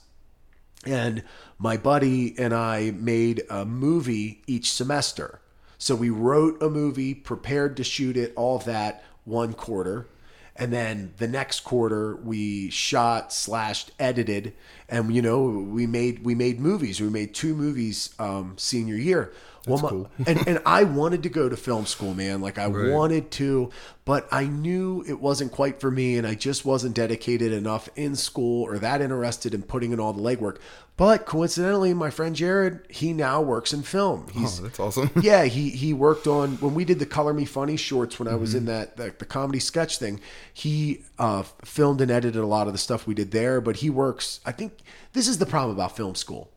[0.85, 1.22] and
[1.59, 5.40] my buddy and I made a movie each semester.
[5.78, 10.09] So we wrote a movie, prepared to shoot it, all that one quarter.
[10.56, 14.52] And then the next quarter we shot slashed edited
[14.90, 17.00] and you know we made we made movies.
[17.00, 19.33] We made two movies um, senior year.
[19.66, 20.11] well, my- cool.
[20.26, 22.40] and and I wanted to go to film school, man.
[22.40, 22.90] Like I Right.
[22.92, 23.70] wanted to,
[24.05, 28.16] but I knew it wasn't quite for me, and I just wasn't dedicated enough in
[28.16, 30.57] school or that interested in putting in all the legwork.
[30.96, 34.26] But coincidentally, my friend Jared, he now works in film.
[34.35, 35.11] He's oh, that's awesome.
[35.22, 38.35] yeah, he he worked on when we did the Color Me Funny shorts when I
[38.35, 40.20] was in that the, the comedy sketch thing.
[40.53, 43.62] He uh, filmed and edited a lot of the stuff we did there.
[43.62, 44.40] But he works.
[44.44, 44.72] I think
[45.12, 46.50] this is the problem about film school.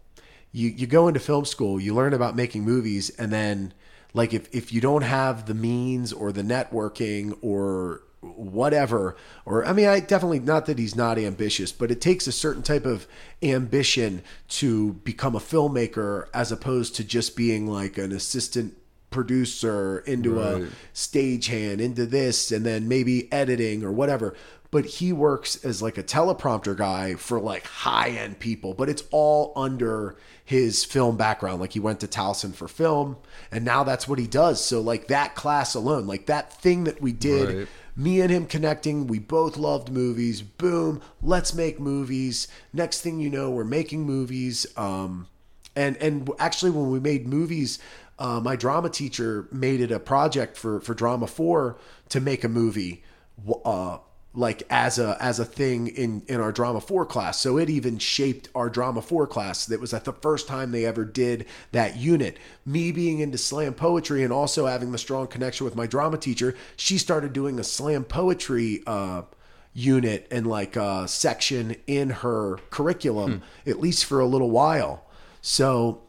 [0.51, 3.73] You you go into film school, you learn about making movies, and then
[4.13, 9.73] like if if you don't have the means or the networking or whatever or i
[9.73, 13.05] mean i definitely not that he's not ambitious but it takes a certain type of
[13.41, 18.77] ambition to become a filmmaker as opposed to just being like an assistant
[19.09, 20.69] producer into a Right.
[20.93, 24.33] stagehand into this and then maybe editing or whatever
[24.73, 29.03] but he works as like a teleprompter guy for like high end people but it's
[29.12, 31.62] all under his film background.
[31.62, 33.15] Like he went to Towson for film
[33.51, 34.63] and now that's what he does.
[34.63, 37.67] So like that class alone like that thing that we did Right.
[37.95, 42.47] me and him connecting we both loved movies boom let's make movies.
[42.73, 45.27] Next thing you know we're making movies um
[45.75, 47.79] and and actually when we made movies
[48.19, 51.77] uh, my drama teacher made it a project for for drama 4
[52.09, 53.03] to make a movie
[53.65, 53.97] uh
[54.36, 57.39] like as a as a thing in in our drama 4 class.
[57.39, 59.65] So it even shaped our drama 4 class.
[59.65, 62.38] That was like the first time they ever did that unit.
[62.65, 66.56] Me being into slam poetry and also having the strong connection with my drama teacher
[66.76, 69.22] she started doing a slam poetry uh
[69.74, 75.06] unit and like uh section in her curriculum at least for a little while.
[75.41, 76.02] So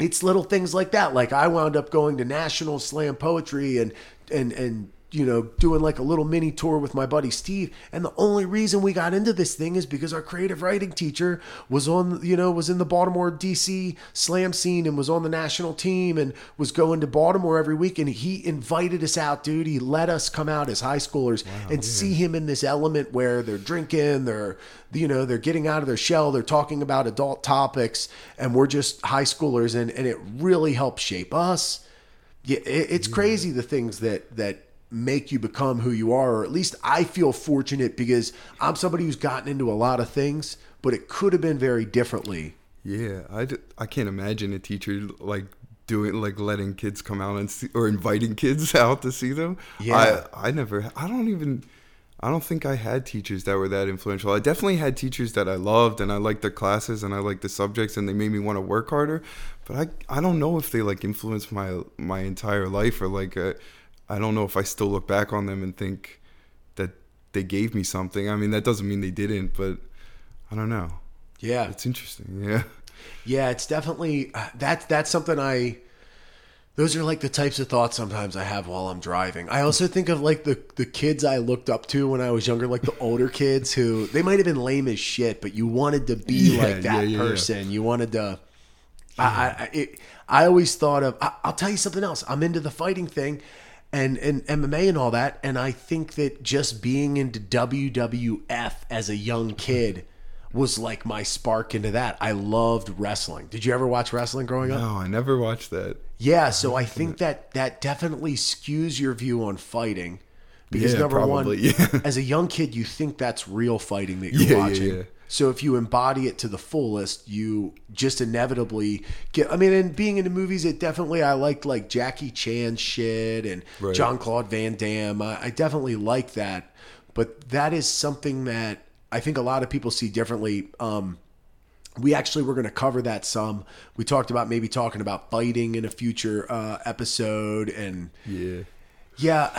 [0.00, 1.14] it's little things like that.
[1.14, 3.92] Like I wound up going to National Slam Poetry and
[4.30, 7.74] and and you know doing like a little mini tour with my buddy Steve.
[7.92, 11.40] And the only reason we got into this thing is because our creative writing teacher
[11.68, 15.28] was on you know was in the Baltimore DC slam scene and was on the
[15.28, 17.98] national team and was going to Baltimore every week.
[17.98, 19.66] And he invited us out, dude.
[19.66, 23.42] He let us come out as high schoolers and see him in this element where
[23.42, 24.56] they're drinking, they're
[24.92, 28.66] you know they're getting out of their shell they're talking about adult topics and we're
[28.66, 31.84] just high schoolers and, and it really helps shape us
[32.44, 34.62] yeah, it, it's crazy the things that that
[34.94, 39.04] make you become who you are or at least i feel fortunate because i'm somebody
[39.04, 42.54] who's gotten into a lot of things but it could have been very differently
[42.84, 45.46] Yeah, I, I can't imagine a teacher like
[45.86, 49.56] doing like letting kids come out and see or inviting kids out to see them.
[49.80, 50.26] Yeah.
[50.34, 51.64] I I never I don't even
[52.20, 54.32] I don't think I had teachers that were that influential.
[54.32, 57.42] I definitely had teachers that I loved and I liked their classes and I liked
[57.42, 59.22] the subjects and they made me want to work harder.
[59.64, 63.36] But I I don't know if they like influenced my my entire life or like
[63.36, 63.54] uh,
[64.08, 66.20] I don't know if I still look back on them and think
[66.76, 66.90] that
[67.32, 68.28] they gave me something.
[68.30, 69.78] I mean that doesn't mean they didn't, but
[70.50, 70.88] I don't know.
[71.40, 72.42] yeah It's interesting.
[72.44, 72.64] Yeah.
[73.24, 75.78] Yeah, it's definitely uh, that's that's something I.
[76.76, 79.48] Those are like the types of thoughts sometimes I have while I'm driving.
[79.48, 82.46] I also think of like the the kids I looked up to when I was
[82.46, 85.66] younger, like the older kids who they might have been lame as shit, but you
[85.66, 87.18] wanted to be Yeah, like that yeah, yeah.
[87.18, 87.70] person.
[87.70, 88.40] You wanted to.
[89.18, 91.16] I I, it, I always thought of.
[91.20, 92.24] I, I'll tell you something else.
[92.28, 93.42] I'm into the fighting thing,
[93.94, 99.08] and and MMA and all that, and I think that just being into WWF as
[99.08, 100.04] a young kid
[100.52, 102.16] was like my spark into that.
[102.20, 103.46] I loved wrestling.
[103.48, 104.80] Did you ever watch wrestling growing up?
[104.80, 105.96] No, I never watched that.
[106.18, 110.20] Yeah, so I think that that definitely skews your view on fighting.
[110.70, 112.00] Because Yeah, number probably, one, yeah.
[112.04, 115.06] as a young kid, you think that's real fighting that you're Yeah, yeah, watching.
[115.28, 119.50] So if you embody it to the fullest, you just inevitably get.
[119.50, 123.62] I mean, and being into movies, it definitely I liked like Jackie Chan shit and
[123.80, 123.94] Right.
[123.94, 125.22] Jean-Claude Van Damme.
[125.22, 126.74] I, I definitely like that,
[127.14, 130.68] but that is something that I think a lot of people see differently.
[130.78, 131.18] Um,
[131.98, 133.64] we actually were going to cover that some.
[133.96, 138.62] We talked about maybe talking about fighting in a future uh, episode, and Yeah.
[139.16, 139.50] Yeah,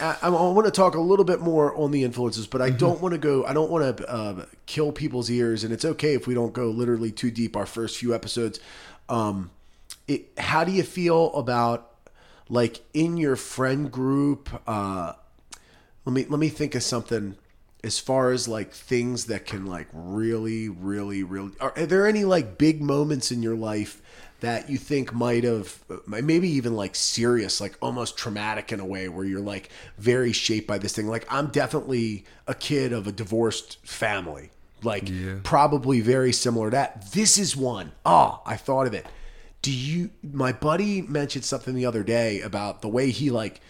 [0.00, 2.76] I, I want to talk a little bit more on the influences, but I Mm-hmm.
[2.78, 3.44] don't want to go.
[3.44, 6.68] I don't want to uh, kill people's ears, and it's okay if we don't go
[6.68, 7.56] literally too deep.
[7.56, 8.60] Our first few episodes.
[9.08, 9.50] Um,
[10.06, 11.90] it, how do you feel about
[12.48, 14.50] like in your friend group?
[14.68, 15.14] Uh,
[16.04, 17.36] let me let me think of something
[17.84, 22.24] as far as like things that can like really really really are, are there any
[22.24, 24.00] like big moments in your life
[24.42, 28.84] that you think might have uh, maybe even like serious like almost traumatic in a
[28.84, 31.06] way where you're like very shaped by this thing.
[31.08, 34.50] Like i'm definitely a kid of a divorced family.
[34.82, 35.36] Like Yeah.
[35.44, 37.12] probably very similar to that.
[37.12, 37.92] This is one.
[38.04, 39.06] Oh i thought of it.
[39.62, 43.60] Do you my buddy mentioned something the other day about the way he like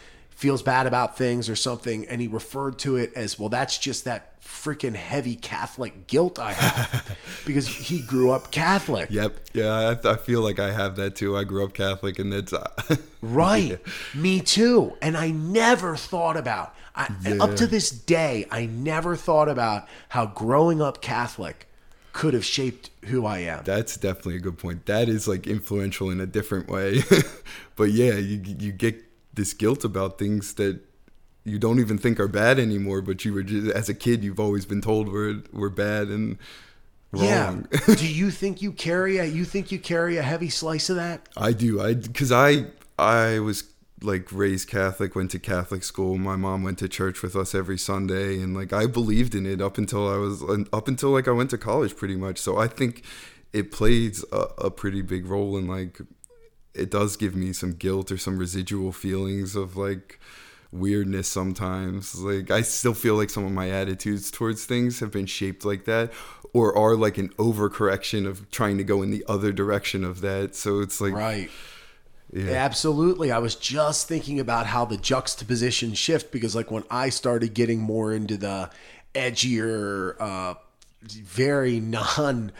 [0.43, 4.05] feels bad about things or something and he referred to it as well that's just
[4.07, 9.39] that freaking heavy catholic guilt i have because he grew up catholic Yep.
[9.53, 11.37] Yeah, I, I feel like I have that too.
[11.37, 12.67] I grew up Catholic, and it's uh,
[13.23, 13.79] right
[14.15, 19.15] me too and i never thought about I, and up to this day i never
[19.15, 21.69] thought about how growing up catholic
[22.13, 24.87] could have shaped who i am that's definitely a good point.
[24.87, 27.03] That is like influential in a different way.
[27.77, 29.03] but yeah, you you get
[29.35, 30.81] this guilt about things that
[31.45, 34.41] you don't even think are bad anymore, but you were just, as a kid you've
[34.41, 36.39] always been told were were bad and
[37.11, 37.25] wrong.
[37.25, 37.57] yeah
[37.97, 41.29] do you think you carry a you think you carry a heavy slice of that
[41.37, 41.81] I do.
[41.81, 42.67] I because I
[42.99, 43.65] I was
[44.03, 46.19] like raised Catholic, went to Catholic school.
[46.19, 49.61] My mom went to church with us every Sunday, and like I believed in it
[49.61, 50.43] up until I was
[50.73, 52.39] up until like I went to college, pretty much.
[52.39, 53.03] So I think
[53.53, 56.01] it plays a, a pretty big role in like
[56.75, 60.19] it does give me some guilt or some residual feelings of like
[60.71, 65.27] weirdness sometimes like i still feel like some of my attitudes towards things have been
[65.27, 66.11] shaped like that
[66.55, 70.55] or are like an overcorrection of trying to go in the other direction of that
[70.55, 71.51] so it's like Right.
[72.33, 72.53] Yeah.
[72.53, 73.31] Absolutely.
[73.31, 77.79] I was just thinking about how the juxtaposition shift because like when I started getting
[77.81, 78.71] more into the
[79.15, 80.55] edgier, uh,
[81.03, 82.53] very non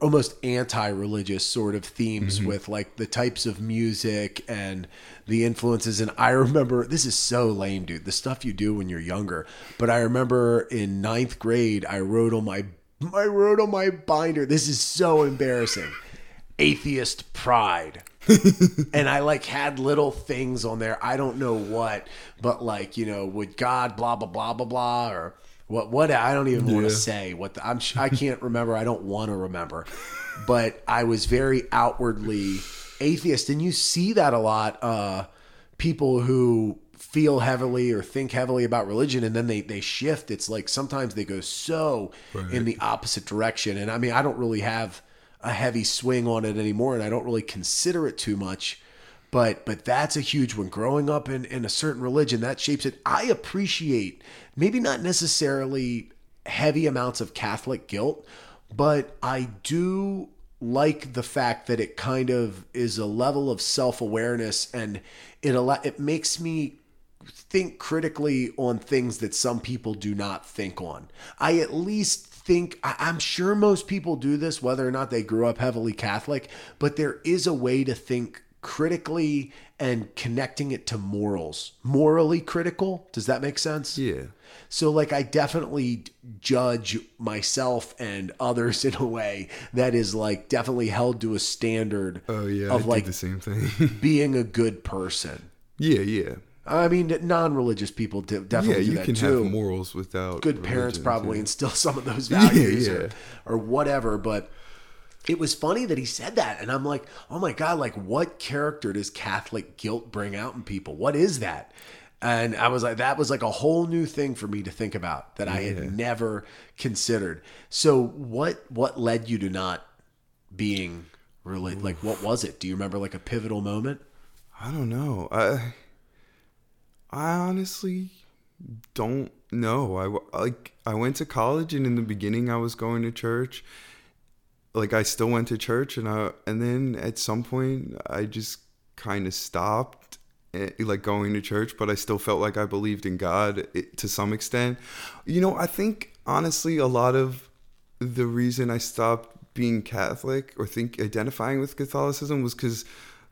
[0.00, 2.48] almost anti-religious sort of themes mm-hmm.
[2.48, 4.88] with like the types of music and
[5.26, 6.00] the influences.
[6.00, 9.46] And i remember this is so lame dude the stuff you do when you're younger.
[9.78, 12.64] But i remember in ninth grade i wrote on my
[13.14, 14.46] i wrote on my binder.
[14.46, 15.90] This is so embarrassing.
[16.58, 18.02] Atheist pride.
[18.92, 21.02] And I like had little things on there.
[21.02, 22.06] I don't know what,
[22.42, 25.34] but like you know, would God blah blah blah blah blah or
[25.68, 25.90] what?
[25.90, 27.32] What I don't even want to say.
[27.34, 28.76] What the, I'm I can't remember.
[28.76, 29.86] I don't want to remember.
[30.46, 32.56] but I was very outwardly
[33.00, 34.82] atheist, and you see that a lot.
[34.82, 35.26] Uh,
[35.76, 40.48] people who feel heavily or think heavily about religion and then they they shift it's
[40.48, 42.50] like sometimes they go so Right.
[42.52, 45.00] in the opposite direction and i mean i don't really have
[45.40, 48.82] a heavy swing on it anymore and i don't really consider it too much
[49.30, 52.86] but but that's a huge one growing up in in a certain religion that shapes
[52.86, 54.22] it i appreciate
[54.56, 56.10] maybe not necessarily
[56.46, 58.26] heavy amounts of catholic guilt
[58.74, 60.28] but i do
[60.60, 65.00] like the fact that it kind of is a level of self-awareness and
[65.42, 65.54] it
[65.84, 66.78] it makes me
[67.30, 71.08] think critically on things that some people do not think on.
[71.38, 75.46] I at least think I'm sure most people do this whether or not they grew
[75.46, 76.48] up heavily Catholic,
[76.78, 81.72] but there is a way to think critically and connecting it to morals.
[81.82, 83.96] Morally critical, does that make sense?
[83.98, 84.22] Yeah.
[84.68, 86.04] So like I definitely
[86.40, 92.22] judge myself and others in a way that is like definitely held to a standard
[92.28, 92.72] Oh yeah.
[92.72, 93.70] of I like the same thing.
[94.00, 95.50] being a good person.
[95.78, 96.34] yeah, yeah.
[96.70, 100.98] I mean, non-religious people de- Yeah, definitely do you can have morals without Good parents
[100.98, 101.40] religion, probably too.
[101.40, 102.92] instill some of those values yeah.
[103.46, 104.18] Or, or whatever.
[104.18, 104.50] But
[105.28, 108.38] it was funny that he said that, and I'm like, oh my god, like what
[108.38, 110.96] character does Catholic guilt bring out in people?
[110.96, 111.72] What is that?
[112.20, 114.94] And I was like, that was like a whole new thing for me to think
[114.94, 116.44] about that I had never
[116.76, 117.42] considered.
[117.68, 119.86] So what what led you to not
[120.54, 121.06] being
[121.44, 122.58] really like what was it?
[122.58, 124.00] Do you remember like a pivotal moment?
[124.60, 125.28] I don't know.
[125.30, 125.74] I
[127.10, 128.10] I honestly
[128.94, 129.96] don't know.
[130.32, 133.64] I like I went to college and in the beginning I was going to church.
[134.74, 138.60] Like I still went to church and I and then at some point I just
[138.96, 140.18] kind of stopped
[140.54, 143.82] eh, like going to church, but I still felt like I believed in God eh,
[143.96, 144.78] to some extent.
[145.24, 147.48] You know, I think honestly a lot of
[147.98, 152.84] the reason I stopped being Catholic or think identifying with Catholicism was because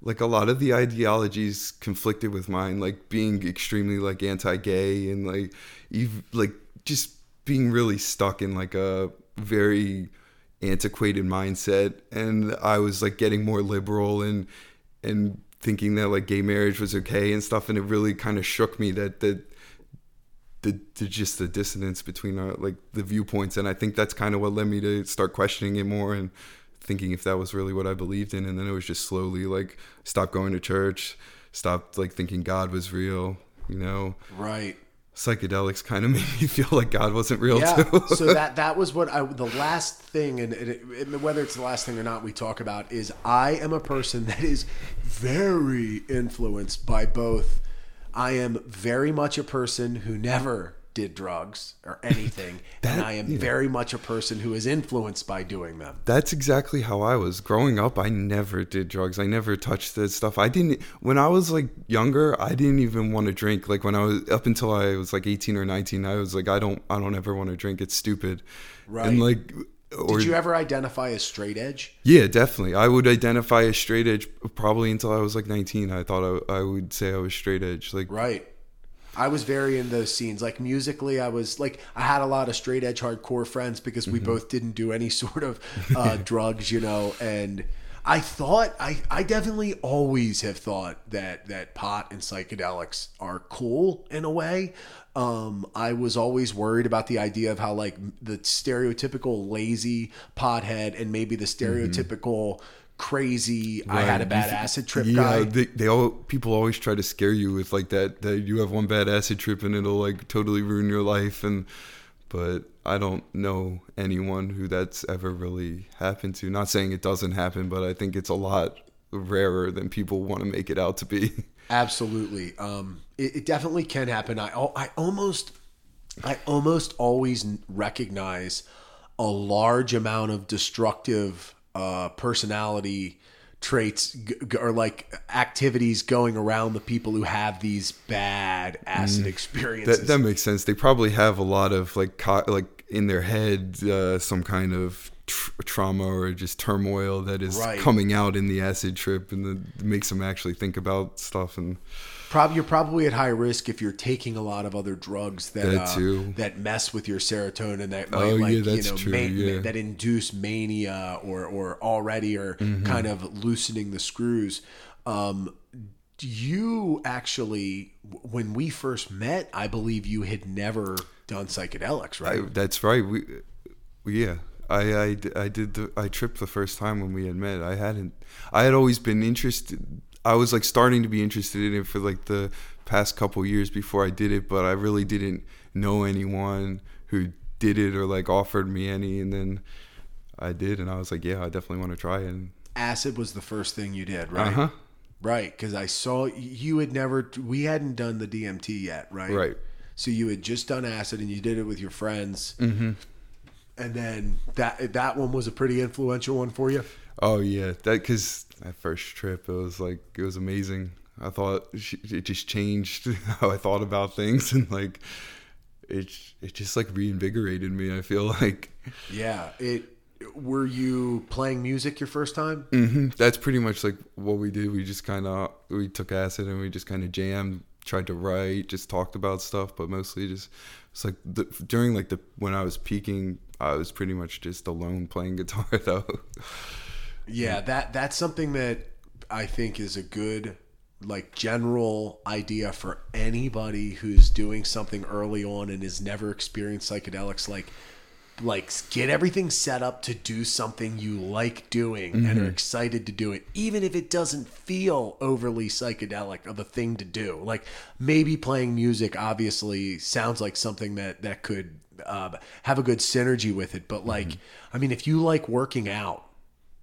[0.03, 5.27] like a lot of the ideologies conflicted with mine, like being extremely like anti-gay and
[5.27, 5.53] like
[5.95, 6.53] ev- like
[6.85, 7.11] just
[7.45, 10.09] being really stuck in like a very
[10.71, 12.01] antiquated mindset.
[12.13, 14.47] And I was like getting more liberal and
[15.03, 17.69] and thinking that like gay marriage was okay and stuff.
[17.69, 19.43] And it really kind of shook me that that
[20.63, 23.57] the, the just the dissonance between our like the viewpoints.
[23.57, 26.31] And i think that's kind of what led me to start questioning it more and
[26.81, 28.45] thinking if that was really what i believed in.
[28.47, 31.19] And then it was just slowly like stop going to church
[31.53, 33.39] stopped like thinking god was real
[33.69, 34.15] you know?
[34.37, 34.77] Right.
[35.17, 38.03] Psychedelics kind of made me feel like god wasn't real yeah too.
[38.09, 41.63] so that that was what i the last thing and it, it, whether it's the
[41.63, 44.67] last thing or not we talk about is i am a person that is
[45.03, 47.61] very influenced by both.
[48.13, 53.31] I am very much a person who never did drugs or anything and i am
[53.31, 53.39] yeah.
[53.39, 57.41] very much a person who is influenced by doing them That's exactly how I was
[57.41, 57.99] growing up.
[57.99, 59.19] I never did drugs.
[59.19, 60.39] I never touched that stuff.
[60.39, 62.41] I didn't when I was like younger.
[62.41, 63.69] I didn't even want to drink.
[63.69, 66.49] Like when I was up until I was like eighteen or nineteen, I was like,
[66.49, 67.81] I don't, I don't ever want to drink.
[67.81, 68.43] It's stupid.
[68.87, 69.07] Right.
[69.07, 69.53] And like,
[69.97, 72.75] or did you ever identify as straight edge yeah, definitely.
[72.75, 75.91] I would identify as straight edge probably until I was like nineteen.
[75.91, 77.93] I thought I, I would say I was straight edge.
[77.93, 78.47] Like Right.
[79.17, 80.43] I was very in those scenes.
[80.43, 84.07] Like musically, I was like, I had a lot of straight edge hardcore friends because
[84.07, 85.61] we both didn't do any sort of
[85.97, 87.15] uh, drugs, you know.
[87.21, 87.65] And
[88.05, 94.07] I thought, I, I definitely always have thought that that pot and psychedelics are cool
[94.11, 94.75] in a way.
[95.17, 101.01] Um, I was always worried about the idea of how like the stereotypical lazy pothead
[101.01, 102.61] and maybe the stereotypical
[102.99, 105.45] crazy I had a bad acid trip yeah, guy.
[105.45, 108.71] they, they all people always try to scare you with like that that you have
[108.71, 111.67] one bad acid trip and it'll like totally ruin your life and
[112.29, 116.51] but I don't know anyone who that's ever really happened to.
[116.51, 118.79] Not saying it doesn't happen, but I think it's a lot
[119.11, 121.33] rarer than people want to make it out to be.
[121.71, 122.57] Absolutely.
[122.59, 124.39] Um, it, it definitely can happen.
[124.39, 125.53] I, I almost,
[126.23, 128.63] I almost always recognize
[129.19, 133.19] a large amount of destructive uh, personality
[133.61, 140.01] traits g- or like activities going around the people who have these bad acid experiences.
[140.01, 140.65] That that makes sense.
[140.65, 144.73] They probably have a lot of like co- like in their head uh, some kind
[144.73, 147.81] of tr- trauma or just turmoil that is Right.
[147.81, 151.79] coming out in the acid trip and that makes them actually think about stuff and
[152.29, 155.67] Prob- you're probably at high risk if you're taking a lot of other drugs that
[155.67, 159.19] That uh, that mess with your serotonin that might Oh, yeah, like that's you know
[159.19, 159.61] ma- yeah.
[159.61, 162.85] that induce mania or or already are Mm-hmm.
[162.85, 164.63] kind of loosening the screws.
[165.07, 165.55] Um,
[166.21, 170.97] you actually, when we first met, I believe you had never
[171.27, 172.41] done psychedelics, right?
[172.45, 173.05] I, that's right.
[173.05, 173.23] We,
[174.05, 174.37] we- yeah.
[174.69, 177.63] I, I, I did the I tripped the first time when we had met.
[177.63, 178.15] I hadn't.
[178.53, 180.01] I had always been interested.
[180.27, 182.51] I was like starting to be interested in it for like the
[182.85, 187.79] past couple years before I did it, but I really didn't know anyone who did
[187.79, 189.21] it or like offered me any.
[189.21, 189.61] And then
[190.37, 192.29] I did, and I was like, yeah, I definitely want to try it.
[192.29, 194.49] And, Acid was the first thing you did, right?
[194.49, 194.69] uh-huh.
[195.23, 197.31] Right, because I saw you had never.
[197.43, 199.31] We hadn't done the DMT yet, right?
[199.31, 199.57] Right.
[199.95, 202.55] So you had just done acid, and you did it with your friends.
[202.59, 202.93] Mm-hmm.
[203.79, 206.85] And then that that one was a pretty influential one for you.
[207.23, 210.93] Oh yeah, that because that first trip it was like it was amazing.
[211.21, 213.07] I thought it just changed
[213.41, 215.01] how I thought about things and like
[215.89, 216.11] it
[216.43, 217.97] it just like reinvigorated me.
[217.97, 218.71] I feel like
[219.13, 219.51] Yeah.
[219.59, 219.85] It.
[220.35, 222.67] Were you playing music your first time?
[222.71, 224.71] hmm that's pretty much like what we did.
[224.71, 228.15] We just kind of we took acid and we just kind of jammed, tried to
[228.15, 230.51] write, just talked about stuff, but mostly just
[230.91, 234.67] it's like the, during like the when I was peaking, I was pretty much just
[234.67, 236.07] alone playing guitar though.
[237.27, 238.79] Yeah, that that's something that
[239.31, 240.57] I think is a good
[241.03, 247.49] like general idea for anybody who's doing something early on and has never experienced psychedelics
[247.49, 247.71] like
[248.43, 253.13] like get everything set up to do something you like doing and are excited to
[253.13, 257.41] do it even if it doesn't feel overly psychedelic of a thing to do.
[257.43, 257.65] Like
[257.99, 262.31] maybe playing music obviously sounds like something that that could uh,
[262.65, 264.37] have a good synergy with it but like
[264.75, 266.26] i mean if you like working out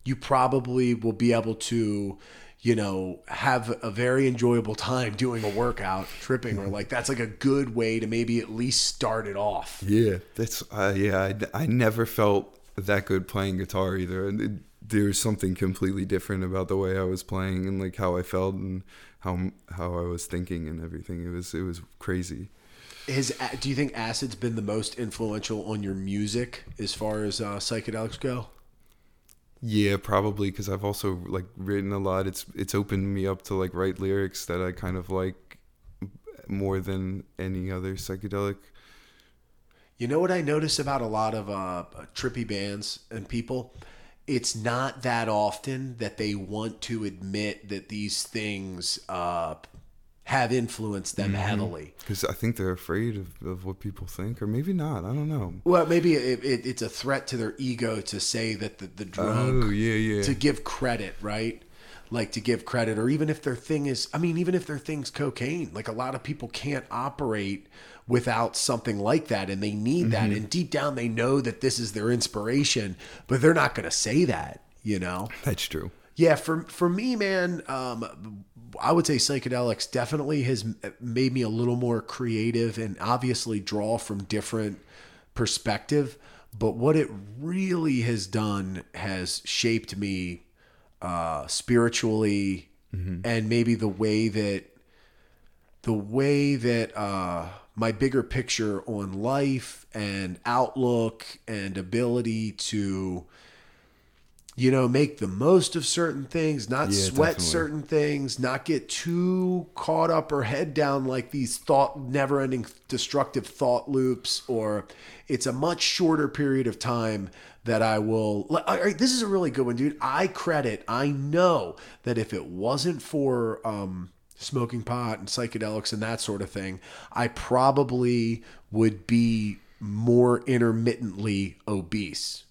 [0.05, 2.17] you probably will be able to
[2.61, 7.19] you know have a very enjoyable time doing a workout tripping or like that's like
[7.19, 11.33] a good way to maybe at least start it off Yeah, that's uh, yeah.
[11.53, 14.27] I, I never felt that good playing guitar either.
[14.27, 14.51] And it,
[14.81, 18.23] there was something completely different about the way I was playing and like how I
[18.23, 18.83] felt and
[19.19, 21.25] how how I was thinking and everything.
[21.25, 22.49] It was it was crazy.
[23.07, 27.41] Has do you think acid's been the most influential on your music as far as
[27.41, 28.47] uh, psychedelics go
[29.65, 32.27] Yeah, probably because I've also like written a lot.
[32.27, 35.57] It's it's opened me up to like write lyrics that I kind of like
[36.49, 38.57] more than any other psychedelic.
[39.97, 43.73] You know what I notice about a lot of uh, trippy bands and people?
[44.27, 49.55] It's not that often that they want to admit that these things uh,
[50.33, 51.93] have influenced them heavily.
[51.99, 55.05] Because I think they're afraid of, of what people think, or maybe not.
[55.05, 55.53] I don't know.
[55.63, 59.05] Well, maybe it, it, it's a threat to their ego to say that the, the
[59.05, 60.23] drug Oh yeah, yeah.
[60.23, 61.61] to give credit, right?
[62.09, 64.79] Like to give credit, or even if their thing is, I mean, even if their
[64.79, 67.67] thing's cocaine, like a lot of people can't operate
[68.07, 70.29] without something like that, and they need that.
[70.29, 70.37] Mm-hmm.
[70.37, 72.95] And deep down, they know that this is their inspiration,
[73.27, 75.29] but they're not going to say that, you know?
[75.43, 75.91] That's true.
[76.15, 78.45] Yeah, for for me, man, um,
[78.81, 80.65] I would say psychedelics definitely has
[80.99, 84.79] made me a little more creative and obviously draw from different
[85.35, 86.17] perspective.
[86.57, 87.09] But what it
[87.39, 90.43] really has done has shaped me
[91.01, 92.69] uh, spiritually,
[93.25, 94.65] and maybe the way that
[95.81, 103.25] the way that uh, my bigger picture on life and outlook and ability to
[104.55, 107.45] you know, make the most of certain things, not Yeah, sweat definitely.
[107.45, 112.65] certain things, not get too caught up or head down like these thought, never ending
[112.87, 114.85] destructive thought loops, or
[115.27, 117.29] it's a much shorter period of time
[117.65, 118.45] that I will.
[118.49, 119.97] like, all right, This is a really good one, dude.
[120.01, 126.01] I credit, I know that if it wasn't for, um, smoking pot and psychedelics and
[126.03, 126.79] that sort of thing,
[127.13, 132.43] I probably would be more intermittently obese.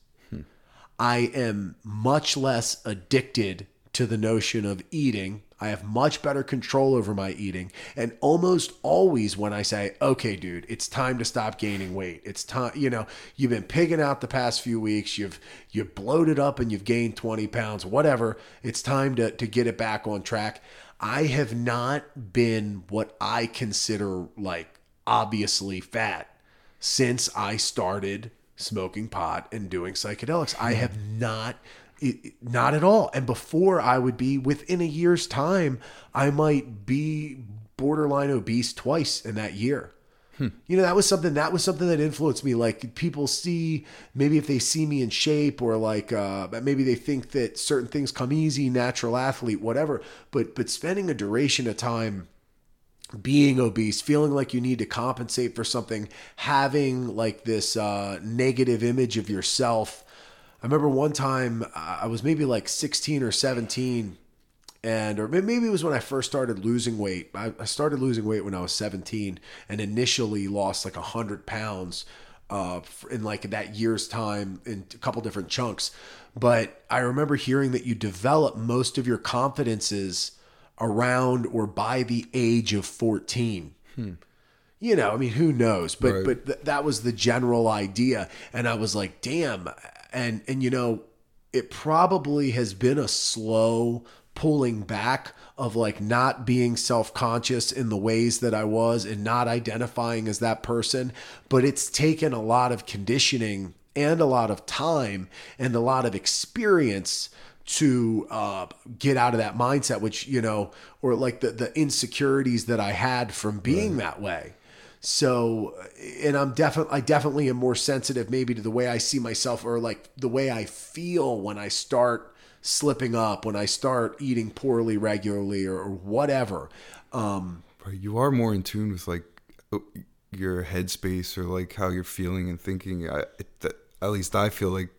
[0.99, 5.43] I am much less addicted to the notion of eating.
[5.61, 7.71] I have much better control over my eating.
[7.95, 12.23] And almost always when I say, okay, dude, it's time to stop gaining weight.
[12.25, 15.19] It's time, you know, you've been pigging out the past few weeks.
[15.19, 15.39] You've
[15.71, 18.39] you've bloated up and you've gained 20 pounds, whatever.
[18.63, 20.63] It's time to, to get it back on track.
[20.99, 26.29] I have not been what I consider like obviously fat
[26.81, 28.31] since I started
[28.63, 30.55] smoking pot and doing psychedelics.
[30.61, 31.57] I have not
[32.41, 33.11] not at all.
[33.15, 35.79] And before I would be within a year's time,
[36.13, 37.45] I might be
[37.77, 39.93] borderline obese twice in that year.
[40.67, 42.55] You know, that was something that was something that influenced me.
[42.55, 46.95] Like people see maybe if they see me in shape or like uh, maybe they
[46.95, 50.03] think that certain things come easy, natural athlete, whatever.
[50.31, 52.29] But but spending a duration of time
[53.21, 58.83] being obese, feeling like you need to compensate for something, having like this uh, negative
[58.83, 60.05] image of yourself.
[60.63, 64.17] I remember one time I was maybe like 16 or 17,
[64.85, 67.31] and or maybe it was when I first started losing weight.
[67.35, 69.39] I, I started losing weight when I was 17,
[69.69, 72.05] and initially lost like 100 pounds.
[72.51, 75.91] uh, in like that year's time in a couple different chunks.
[76.37, 80.33] But I remember hearing that you develop most of your confidences
[80.83, 83.75] around or by the age of 14.
[83.95, 84.13] Hmm.
[84.81, 85.95] You know, I mean, who knows?
[85.95, 86.25] But Right.
[86.25, 89.69] but th- that was the general idea, and I was like, damn.
[90.13, 91.03] And and you know,
[91.53, 94.03] it probably has been a slow
[94.35, 99.47] pulling back of like not being self-conscious in the ways that I was and not
[99.47, 101.13] identifying as that person
[101.51, 105.29] but it's taken a lot of conditioning and a lot of time
[105.59, 107.29] and a lot of experience
[107.65, 108.67] to uh,
[108.99, 112.93] get out of that mindset which you know or like the the insecurities that I
[112.93, 114.55] had from being that way
[115.05, 115.75] so,
[116.23, 119.65] and I'm definitely, I definitely am more sensitive maybe to the way I see myself
[119.65, 124.51] or like the way I feel when I start slipping up, when I start eating
[124.51, 126.69] poorly regularly or, or whatever.
[127.13, 129.25] Um, Right, you are more in tune with like
[130.31, 133.11] your headspace or like how you're feeling and thinking.
[133.11, 134.91] I, it, at least I feel like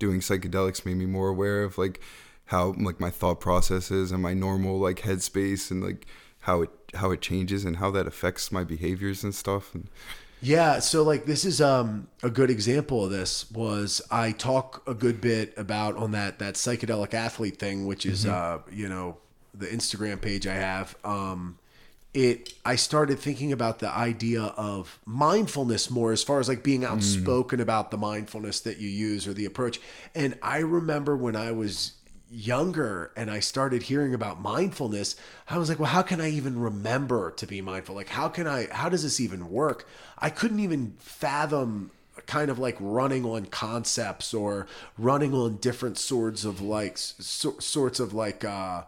[0.00, 2.00] doing psychedelics made me more aware of like
[2.46, 6.06] how like my thought processes and my normal like headspace and like
[6.40, 9.72] how it how it changes and how that affects my behaviors and stuff.
[9.72, 9.88] And
[10.40, 14.94] Yeah, so like this is um a good example of this was I talk a
[14.94, 19.18] good bit about on that that psychedelic athlete thing, which is uh you know
[19.54, 20.96] the Instagram page I have.
[21.04, 21.58] Um,
[22.12, 26.84] it I started thinking about the idea of mindfulness more as far as like being
[26.84, 29.80] outspoken about the mindfulness that you use or the approach.
[30.14, 31.92] And I remember when I was
[32.30, 35.16] younger and I started hearing about mindfulness,
[35.48, 37.94] I was like, well, how can I even remember to be mindful?
[37.94, 39.86] Like, how can I, how does this even work?
[40.18, 41.90] I couldn't even fathom
[42.26, 44.66] kind of like running on concepts or
[44.98, 48.82] running on different sorts of like, so, sorts of like, uh,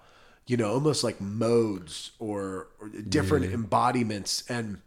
[0.47, 4.45] you know, almost like modes or, or different embodiments.
[4.49, 4.79] And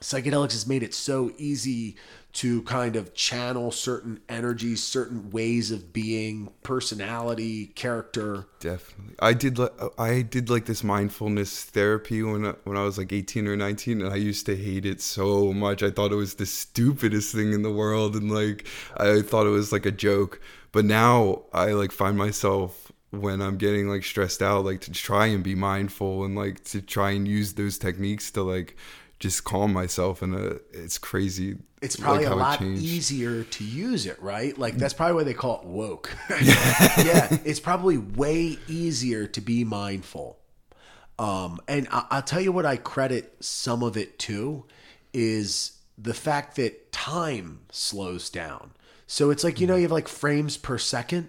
[0.00, 1.96] psychedelics has made it so easy
[2.32, 8.46] to kind of channel certain energies, certain ways of being, personality, character.
[8.58, 9.14] Definitely.
[9.20, 13.12] I did like I did like this mindfulness therapy when I, when I was like
[13.12, 15.82] 18 or 19 and I used to hate it so much.
[15.82, 18.66] I thought it was the stupidest thing in the world and like
[18.96, 20.40] I thought it was like a joke.
[20.72, 22.81] But now I like find myself
[23.12, 26.80] when I'm getting like stressed out like to try and be mindful and like to
[26.80, 28.76] try and use those techniques to like
[29.20, 31.58] just calm myself and uh, it's crazy.
[31.82, 34.56] It's probably like, a lot easier to use it, right?
[34.56, 36.10] Like that's probably why they call it woke.
[36.30, 40.38] yeah, it's probably way easier to be mindful.
[41.18, 44.64] Um, and I, I'll tell you what I credit some of it to
[45.12, 48.72] is the fact that time slows down.
[49.12, 51.28] So it's like, you know, you have like frames per 2nd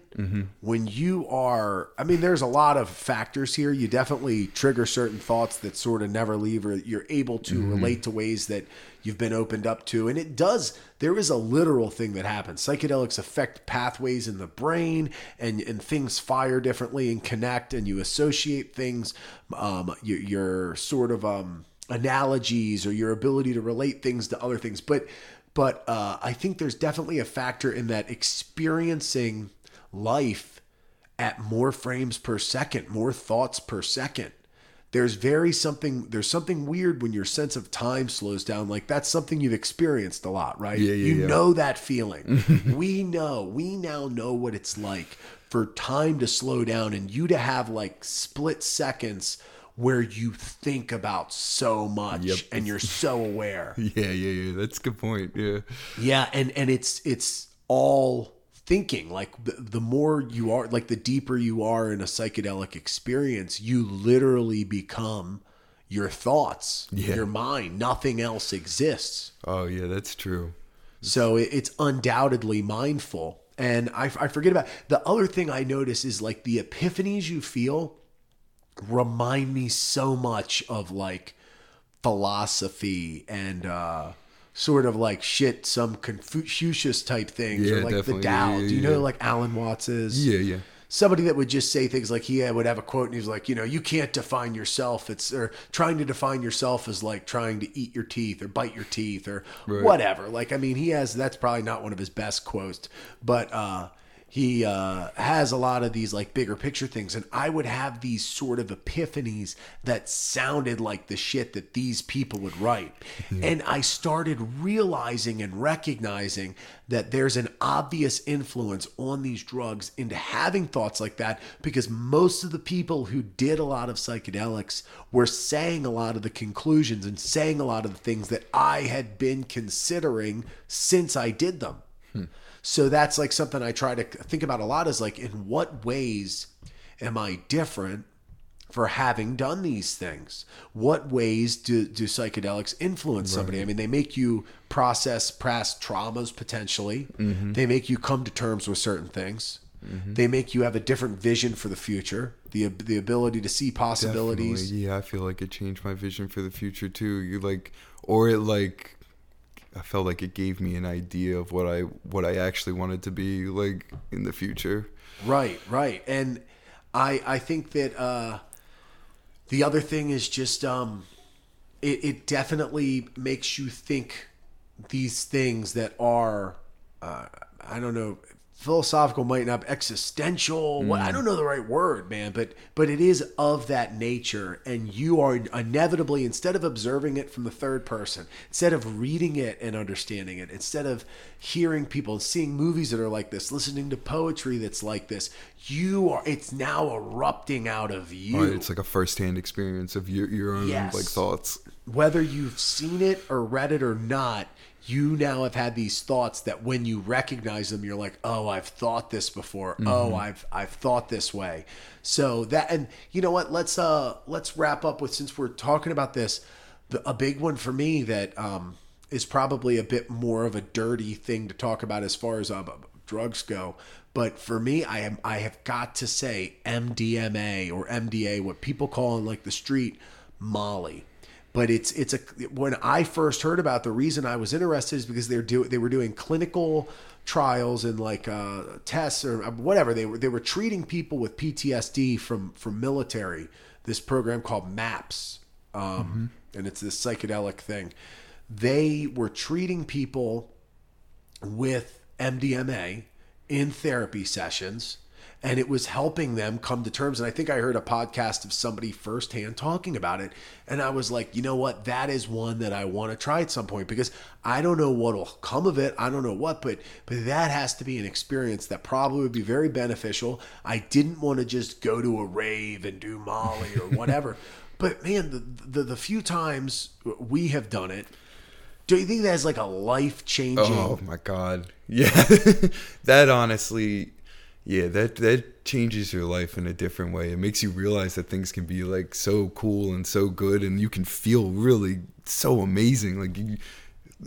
[0.61, 3.73] When you are, I mean, there's a lot of factors here.
[3.73, 8.03] You definitely trigger certain thoughts that sort of never leave, or you're able to relate
[8.03, 8.67] to ways that
[9.01, 10.07] you've been opened up to.
[10.07, 12.61] And it does, there is a literal thing that happens.
[12.61, 17.99] Psychedelics affect pathways in the brain, and, and things fire differently and connect, and you
[17.99, 19.13] associate things.
[19.53, 24.57] Um, you, you're sort of, um, analogies or your ability to relate things to other
[24.57, 24.81] things.
[24.81, 25.05] But
[25.53, 29.51] but uh, I think there's definitely a factor in that experiencing
[29.91, 30.61] life
[31.19, 34.31] at more frames per second, more thoughts per second.
[34.91, 38.69] There's very something there's something weird when your sense of time slows down.
[38.69, 40.77] Like that's something you've experienced a lot, right?
[40.77, 41.27] Yeah, yeah, you yeah.
[41.27, 42.43] know that feeling.
[42.75, 45.17] we know, we now know what it's like
[45.49, 49.37] for time to slow down and you to have like split seconds
[49.75, 52.37] where you think about so much Yep.
[52.51, 53.73] and you're so aware.
[53.77, 54.51] Yeah, yeah, yeah.
[54.55, 55.31] That's a good point.
[55.35, 55.59] Yeah.
[55.99, 59.09] Yeah, and and it's it's all thinking.
[59.09, 63.59] Like the, the more you are, like the deeper you are in a psychedelic experience,
[63.59, 65.41] you literally become
[65.89, 67.15] your thoughts, Yeah.
[67.15, 67.77] your mind.
[67.77, 69.33] Nothing else exists.
[69.45, 70.53] Oh, yeah, that's true.
[71.01, 73.41] So it- it's undoubtedly mindful.
[73.57, 77.41] And I, I forget about the other thing I notice is like the epiphanies you
[77.41, 77.95] feel
[78.87, 81.33] remind me so much of like
[82.01, 84.11] philosophy and uh
[84.53, 88.67] sort of like shit some Confucius type things or Yeah, like the dao Yeah, yeah,
[88.67, 90.27] Do you know like Alan Watts is?
[90.27, 90.57] Yeah, yeah.
[90.89, 93.27] somebody that would just say things like he would have a quote and he was
[93.27, 95.09] like, you know, you can't define yourself.
[95.09, 98.75] It's or trying to define yourself is like trying to eat your teeth or bite
[98.75, 99.83] your teeth or Right.
[99.83, 100.27] whatever.
[100.29, 102.87] Like, I mean, he has that's probably not one of his best quotes,
[103.23, 103.89] but uh,
[104.33, 107.13] he uh, has a lot of these like bigger picture things.
[107.13, 112.01] And i would have these sort of epiphanies that sounded like the shit that these
[112.01, 112.95] people would write.
[113.43, 116.55] And i started realizing and recognizing
[116.87, 122.43] that there's an obvious influence on these drugs into having thoughts like that because most
[122.43, 124.81] of the people who did a lot of psychedelics
[125.11, 128.45] were saying a lot of the conclusions and saying a lot of the things that
[128.51, 131.83] i had been considering since i did them
[132.63, 135.85] so that's like something I try to think about a lot is like, in what
[135.85, 136.47] ways
[136.99, 138.05] am I different
[138.71, 140.45] for having done these things?
[140.71, 143.61] What ways do, do psychedelics influence somebody?
[143.61, 147.53] I mean, they make you process past traumas potentially, mm-hmm.
[147.53, 149.59] they make you come to terms with certain things.
[149.85, 150.13] Mm-hmm.
[150.13, 153.69] They make you have a different vision for the future, the the ability to see
[153.69, 154.61] possibilities.
[154.61, 154.85] Definitely.
[154.87, 157.17] Yeah, I feel like it changed my vision for the future too.
[157.19, 158.97] You like, or it like,
[159.75, 163.01] I felt like it gave me an idea of what I what I actually wanted
[163.03, 164.89] to be like in the future.
[165.25, 166.03] Right, right.
[166.07, 166.41] And
[166.93, 168.39] I I think that uh
[169.49, 171.05] the other thing is just um
[171.81, 174.27] it, it definitely makes you think
[174.89, 176.55] these things that are
[177.01, 177.25] uh
[177.61, 178.17] I don't know
[178.63, 181.13] philosophical might not be existential what I mm.
[181.13, 185.19] don't know the right word man but but it is of that nature and you
[185.21, 189.75] are inevitably instead of observing it from the third person instead of reading it and
[189.75, 191.03] understanding it instead of
[191.37, 195.29] hearing people seeing movies that are like this listening to poetry that's like this
[195.65, 200.09] you are it's now erupting out of you Right, It's like a first-hand experience of
[200.09, 200.93] your your own Yes.
[200.93, 201.59] like thoughts.
[201.85, 204.47] whether you've seen it or read it or not,
[204.85, 208.67] you now have had these thoughts that when you recognize them, you're like, "Oh, I've
[208.67, 209.77] thought this before.
[209.85, 211.65] Oh, I've I've thought this way."
[212.01, 213.51] So that and you know what?
[213.51, 216.45] Let's uh let's wrap up with since we're talking about this,
[216.89, 218.77] the, a big one for me that um
[219.09, 222.49] is probably a bit more of a dirty thing to talk about as far as
[222.49, 222.63] uh,
[223.05, 223.75] drugs go.
[224.13, 228.87] But for me, I am I have got to say MDMA or MDA, what people
[228.87, 229.97] call in like the street
[230.39, 231.05] Molly
[231.53, 232.17] but it's it's a
[232.51, 235.77] when I first heard about the reason I was interested is because they're do they
[235.77, 236.89] were doing clinical
[237.25, 239.93] trials and like uh, tests or whatever.
[239.93, 243.47] They were they were treating people with PTSD from from military
[243.85, 245.39] this program called MAPS
[245.73, 247.93] um, and it's this psychedelic thing.
[248.49, 250.53] They were treating people
[251.41, 253.03] with MDMA
[253.49, 254.97] in therapy sessions
[255.43, 258.45] and it was helping them come to terms and I think I heard a podcast
[258.45, 260.31] of somebody firsthand talking about it
[260.67, 261.83] and I was like, "You know what?
[261.85, 264.11] That is one that I want to try at some point because
[264.45, 265.93] I don't know what'll come of it.
[265.97, 269.33] I don't know what, but but that has to be an experience that probably would
[269.33, 270.39] be very beneficial.
[270.63, 274.37] I didn't want to just go to a rave and do Molly or whatever.
[274.77, 275.39] but man, the,
[275.79, 276.89] the the few times
[277.19, 278.07] we have done it,
[278.87, 280.65] do you think that's like a life changing?
[280.65, 281.67] Oh my god.
[281.87, 282.09] Yeah.
[283.03, 284.11] that honestly
[284.65, 287.31] yeah, that that changes your life in a different way.
[287.31, 290.79] It makes you realize that things can be like so cool and so good and
[290.79, 293.57] you can feel really so amazing like you,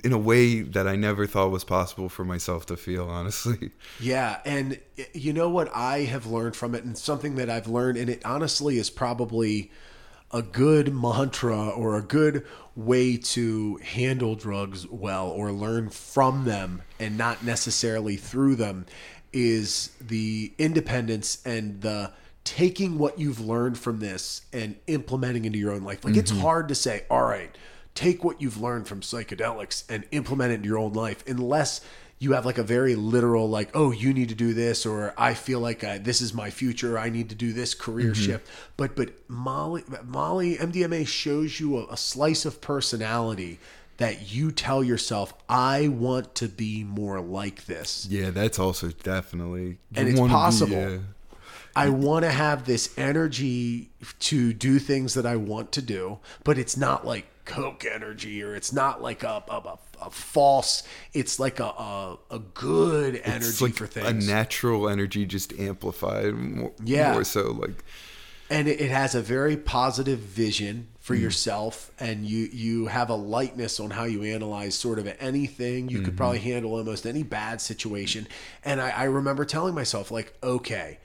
[0.05, 3.71] in a way that I never thought was possible for myself to feel, honestly.
[3.99, 4.79] Yeah, and
[5.15, 8.25] you know what I have learned from it, and something that I've learned, and it
[8.27, 9.71] honestly is probably
[10.33, 16.83] a good mantra or a good way to handle drugs well or learn from them
[16.99, 18.85] and not necessarily through them
[19.37, 22.11] is the independence and the
[22.43, 26.05] taking what you've learned from this and implementing into your own life.
[26.07, 26.41] Like it's mm-hmm.
[26.41, 27.55] hard to say, all right,
[27.95, 31.83] take what you've learned from psychedelics and implement it in your own life unless
[32.19, 35.35] you have like a very literal like oh you need to do this or i
[35.35, 38.23] feel like I, this is my future i need to do this career mm-hmm.
[38.23, 38.49] shift.
[38.79, 43.59] But but molly molly mdma shows you a, a slice of personality
[43.99, 49.79] that you tell yourself i want to be more like this Yeah, that's also definitely
[49.95, 50.77] And it's wanna be- possible.
[50.77, 50.99] yeah.
[51.75, 53.91] I want to have this energy
[54.21, 58.55] to do things that I want to do, but it's not like Coke energy or
[58.55, 63.75] it's not like a, a, a, false, it's like a, a, a good energy like
[63.75, 64.27] for things.
[64.27, 67.13] a natural energy just amplified more, Yeah.
[67.13, 67.85] more so like
[68.51, 71.21] and it, has a very positive vision for Mm.
[71.21, 75.99] yourself and you you have a lightness on how you analyze sort of anything you
[75.99, 76.05] Mm-hmm.
[76.05, 78.27] could probably handle almost any bad situation
[78.65, 80.99] and I, I remember telling myself like okay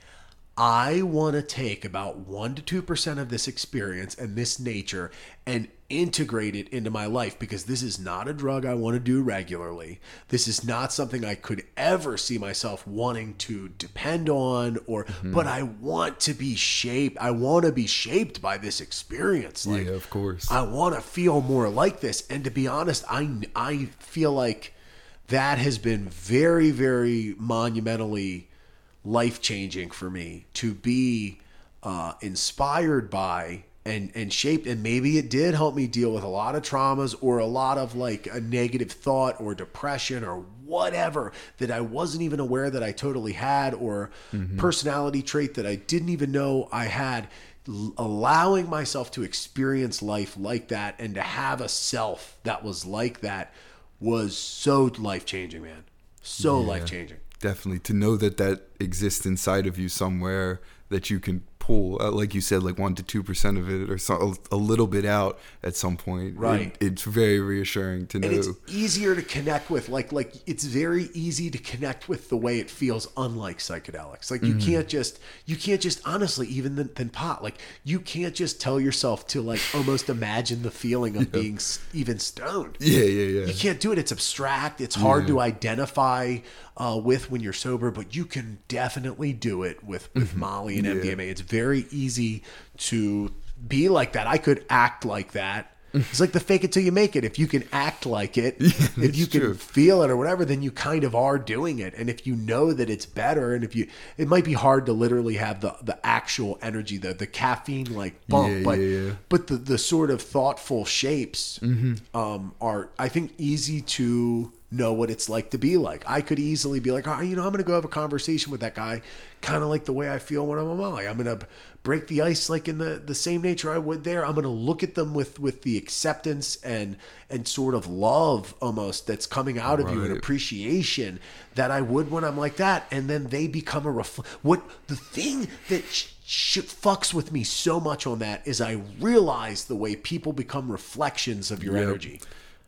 [0.58, 5.12] i want to take about 1 to 2% of this experience and this nature
[5.46, 9.00] and integrate it into my life because this is not a drug i want to
[9.00, 14.78] do regularly this is not something i could ever see myself wanting to depend on
[14.88, 19.68] or but i want to be shaped i want to be shaped by this experience
[19.68, 20.50] like yeah, of course.
[20.52, 22.26] I want to feel more like this.
[22.30, 24.74] And to be honest, I I feel like
[25.28, 28.50] that has been very very monumentally
[29.04, 31.40] life changing for me to be
[31.84, 36.28] uh, inspired by and and shaped and maybe it did help me deal with a
[36.28, 41.32] lot of traumas or a lot of like a negative thought or depression or whatever
[41.58, 44.58] that I wasn't even aware that I totally had or mm-hmm.
[44.58, 47.28] personality trait that I didn't even know I had
[47.98, 53.22] allowing myself to experience life like that and to have a self that was like
[53.22, 53.54] that
[54.00, 55.84] was so life changing man.
[56.22, 57.80] So life changing definitely.
[57.80, 62.34] To know that that exists inside of you somewhere that you can pull uh, like
[62.36, 65.40] you said like 1 to 2% of it or so, a, a little bit out
[65.64, 66.38] at some point.
[66.38, 66.76] Right.
[66.80, 70.66] It- it's very reassuring to know and it's easier to connect with like like it's
[70.66, 74.30] very easy to connect with the way it feels unlike psychedelics.
[74.32, 78.36] Like you can't just you can't just honestly even than, than pot like you can't
[78.36, 81.58] just tell yourself to like almost imagine the feeling of being
[81.94, 82.78] even stoned.
[82.80, 83.46] Yeah yeah yeah.
[83.46, 83.98] You can't do it.
[83.98, 84.82] It's abstract.
[84.82, 86.38] It's hard to identify
[86.78, 90.88] uh, with when you're sober but you can definitely do it with with molly and
[90.88, 92.44] mdma it's very easy
[92.78, 93.32] to
[93.68, 94.26] be like that.
[94.28, 95.68] I could act like that.
[95.94, 97.26] It's like the fake it till you make it.
[97.26, 99.54] If you can act like it if you can true.
[99.56, 101.94] feel it or whatever then you kind of are doing it.
[101.96, 104.94] And if you know that it's better and if you it might be hard to
[104.94, 109.12] literally have the the actual energy the the caffeine like bump Yeah, but yeah, yeah.
[109.30, 111.60] but the the sort of thoughtful shapes
[112.14, 116.04] um, are I think easy to know what it's like to be like.
[116.08, 118.52] I could easily be like, oh, you know, I'm going to go have a conversation
[118.52, 119.02] with that guy,
[119.42, 121.08] kind of like the way I feel when I'm a Molly.
[121.08, 121.46] I'm going to
[121.84, 124.26] break the ice like in the the same nature I would there.
[124.26, 126.96] I'm going to look at them with with the acceptance and
[127.30, 131.20] and sort of love almost that's coming out of you and appreciation
[131.56, 134.96] that I would when I'm like that, and then they become a refl- what the
[134.96, 135.84] thing that.
[135.86, 140.32] Sh- sh- fucks with me so much on that is I realize the way people
[140.32, 141.84] become reflections of your Yep.
[141.84, 142.22] energy.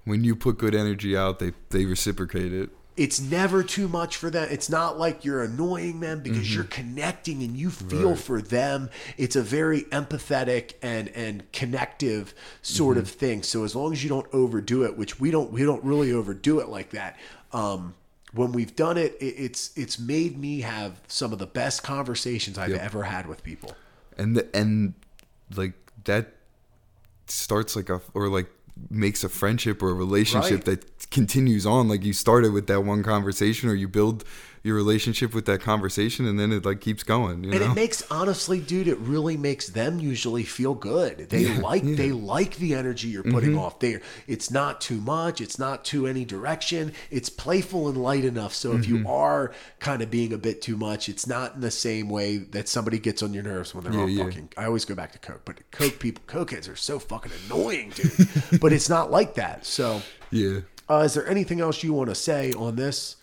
[0.05, 4.29] When you put good energy out they they reciprocate it It's never too much for
[4.29, 4.47] them.
[4.51, 8.89] It's not like you're annoying them because you're connecting and you feel for them.
[9.17, 13.41] It's a very empathetic and and connective sort of thing.
[13.41, 16.59] So as long as you don't overdo it, which we don't we don't really overdo
[16.59, 17.17] it like that.
[17.51, 17.95] Um
[18.31, 22.57] when we've done it, it it's it's made me have some of the best conversations
[22.59, 22.81] I've Yep.
[22.89, 23.71] ever had with people.
[24.19, 24.93] and the, and
[25.55, 25.73] like
[26.03, 26.25] that
[27.27, 28.49] starts like a or like
[28.89, 30.79] makes a friendship or a relationship Right.
[30.79, 34.23] that continues on like you started with that one conversation or you build
[34.63, 37.75] your relationship with that conversation and then it like keeps going you And know it
[37.75, 41.27] makes honestly, dude, it really makes them usually feel good.
[41.29, 43.59] They like they like the energy you're putting Mm-hmm.
[43.59, 43.79] off.
[43.79, 46.93] There, it's not too much, it's not too any direction.
[47.11, 48.53] It's playful and light enough.
[48.53, 49.03] So if Mm-hmm.
[49.03, 52.37] you are kind of being a bit too much, it's not in the same way
[52.37, 54.23] that somebody gets on your nerves when they're Yeah, yeah.
[54.23, 57.89] fucking I always go back to Coke, but Coke people Cokeheads are so fucking annoying,
[57.95, 58.61] dude.
[58.61, 59.65] but it's not like that.
[59.65, 60.01] So
[60.31, 60.59] yeah
[60.89, 63.17] uh, is there anything else you want to say on this?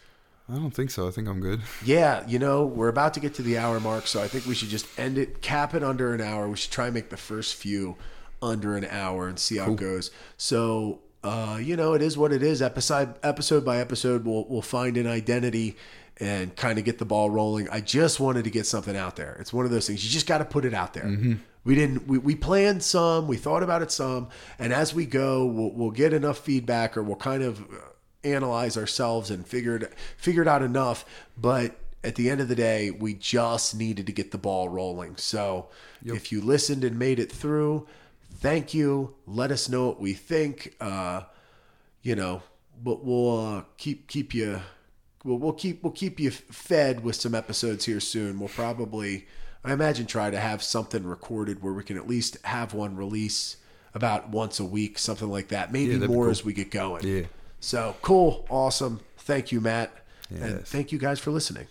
[0.50, 3.34] I don't think so i think i'm good Yeah, you know, we're about to get
[3.34, 6.12] to the hour mark, so I think we should just end it, cap it under
[6.14, 6.48] an hour.
[6.48, 7.96] We should try and make the first few
[8.42, 10.10] under an hour and see how it goes.
[10.36, 12.60] So, uh, you know, it is what it is.
[12.62, 15.76] Episode episode by episode, we'll we'll find an identity
[16.18, 17.68] and kind of get the ball rolling.
[17.70, 19.36] I just wanted to get something out there.
[19.40, 21.06] It's one of those things you just got to put it out there.
[21.64, 22.06] We didn't.
[22.06, 23.26] We, we planned some.
[23.26, 24.28] We thought about it some,
[24.58, 27.62] and as we go, we'll, we'll get enough feedback, or we'll kind of
[28.24, 31.04] analyze ourselves and figured figured out enough.
[31.36, 35.16] But at the end of the day, we just needed to get the ball rolling.
[35.16, 35.68] So
[36.04, 37.86] if you listened and made it through,
[38.34, 39.14] thank you.
[39.26, 40.74] Let us know what we think.
[40.80, 41.22] Uh,
[42.02, 42.42] you know,
[42.82, 44.60] but we'll uh, keep keep you.
[45.24, 48.38] We'll, we'll keep we'll keep you fed with some episodes here soon.
[48.38, 49.26] We'll probably,
[49.62, 53.56] I imagine, try to have something recorded where we can at least have one release
[53.92, 55.72] about once a week, something like that.
[55.72, 56.30] Maybe that'd more cool.
[56.30, 57.06] as we get going.
[57.06, 57.22] Yeah.
[57.60, 59.00] So cool, awesome.
[59.18, 59.92] Thank you, Matt,
[60.30, 61.66] and thank you guys for listening.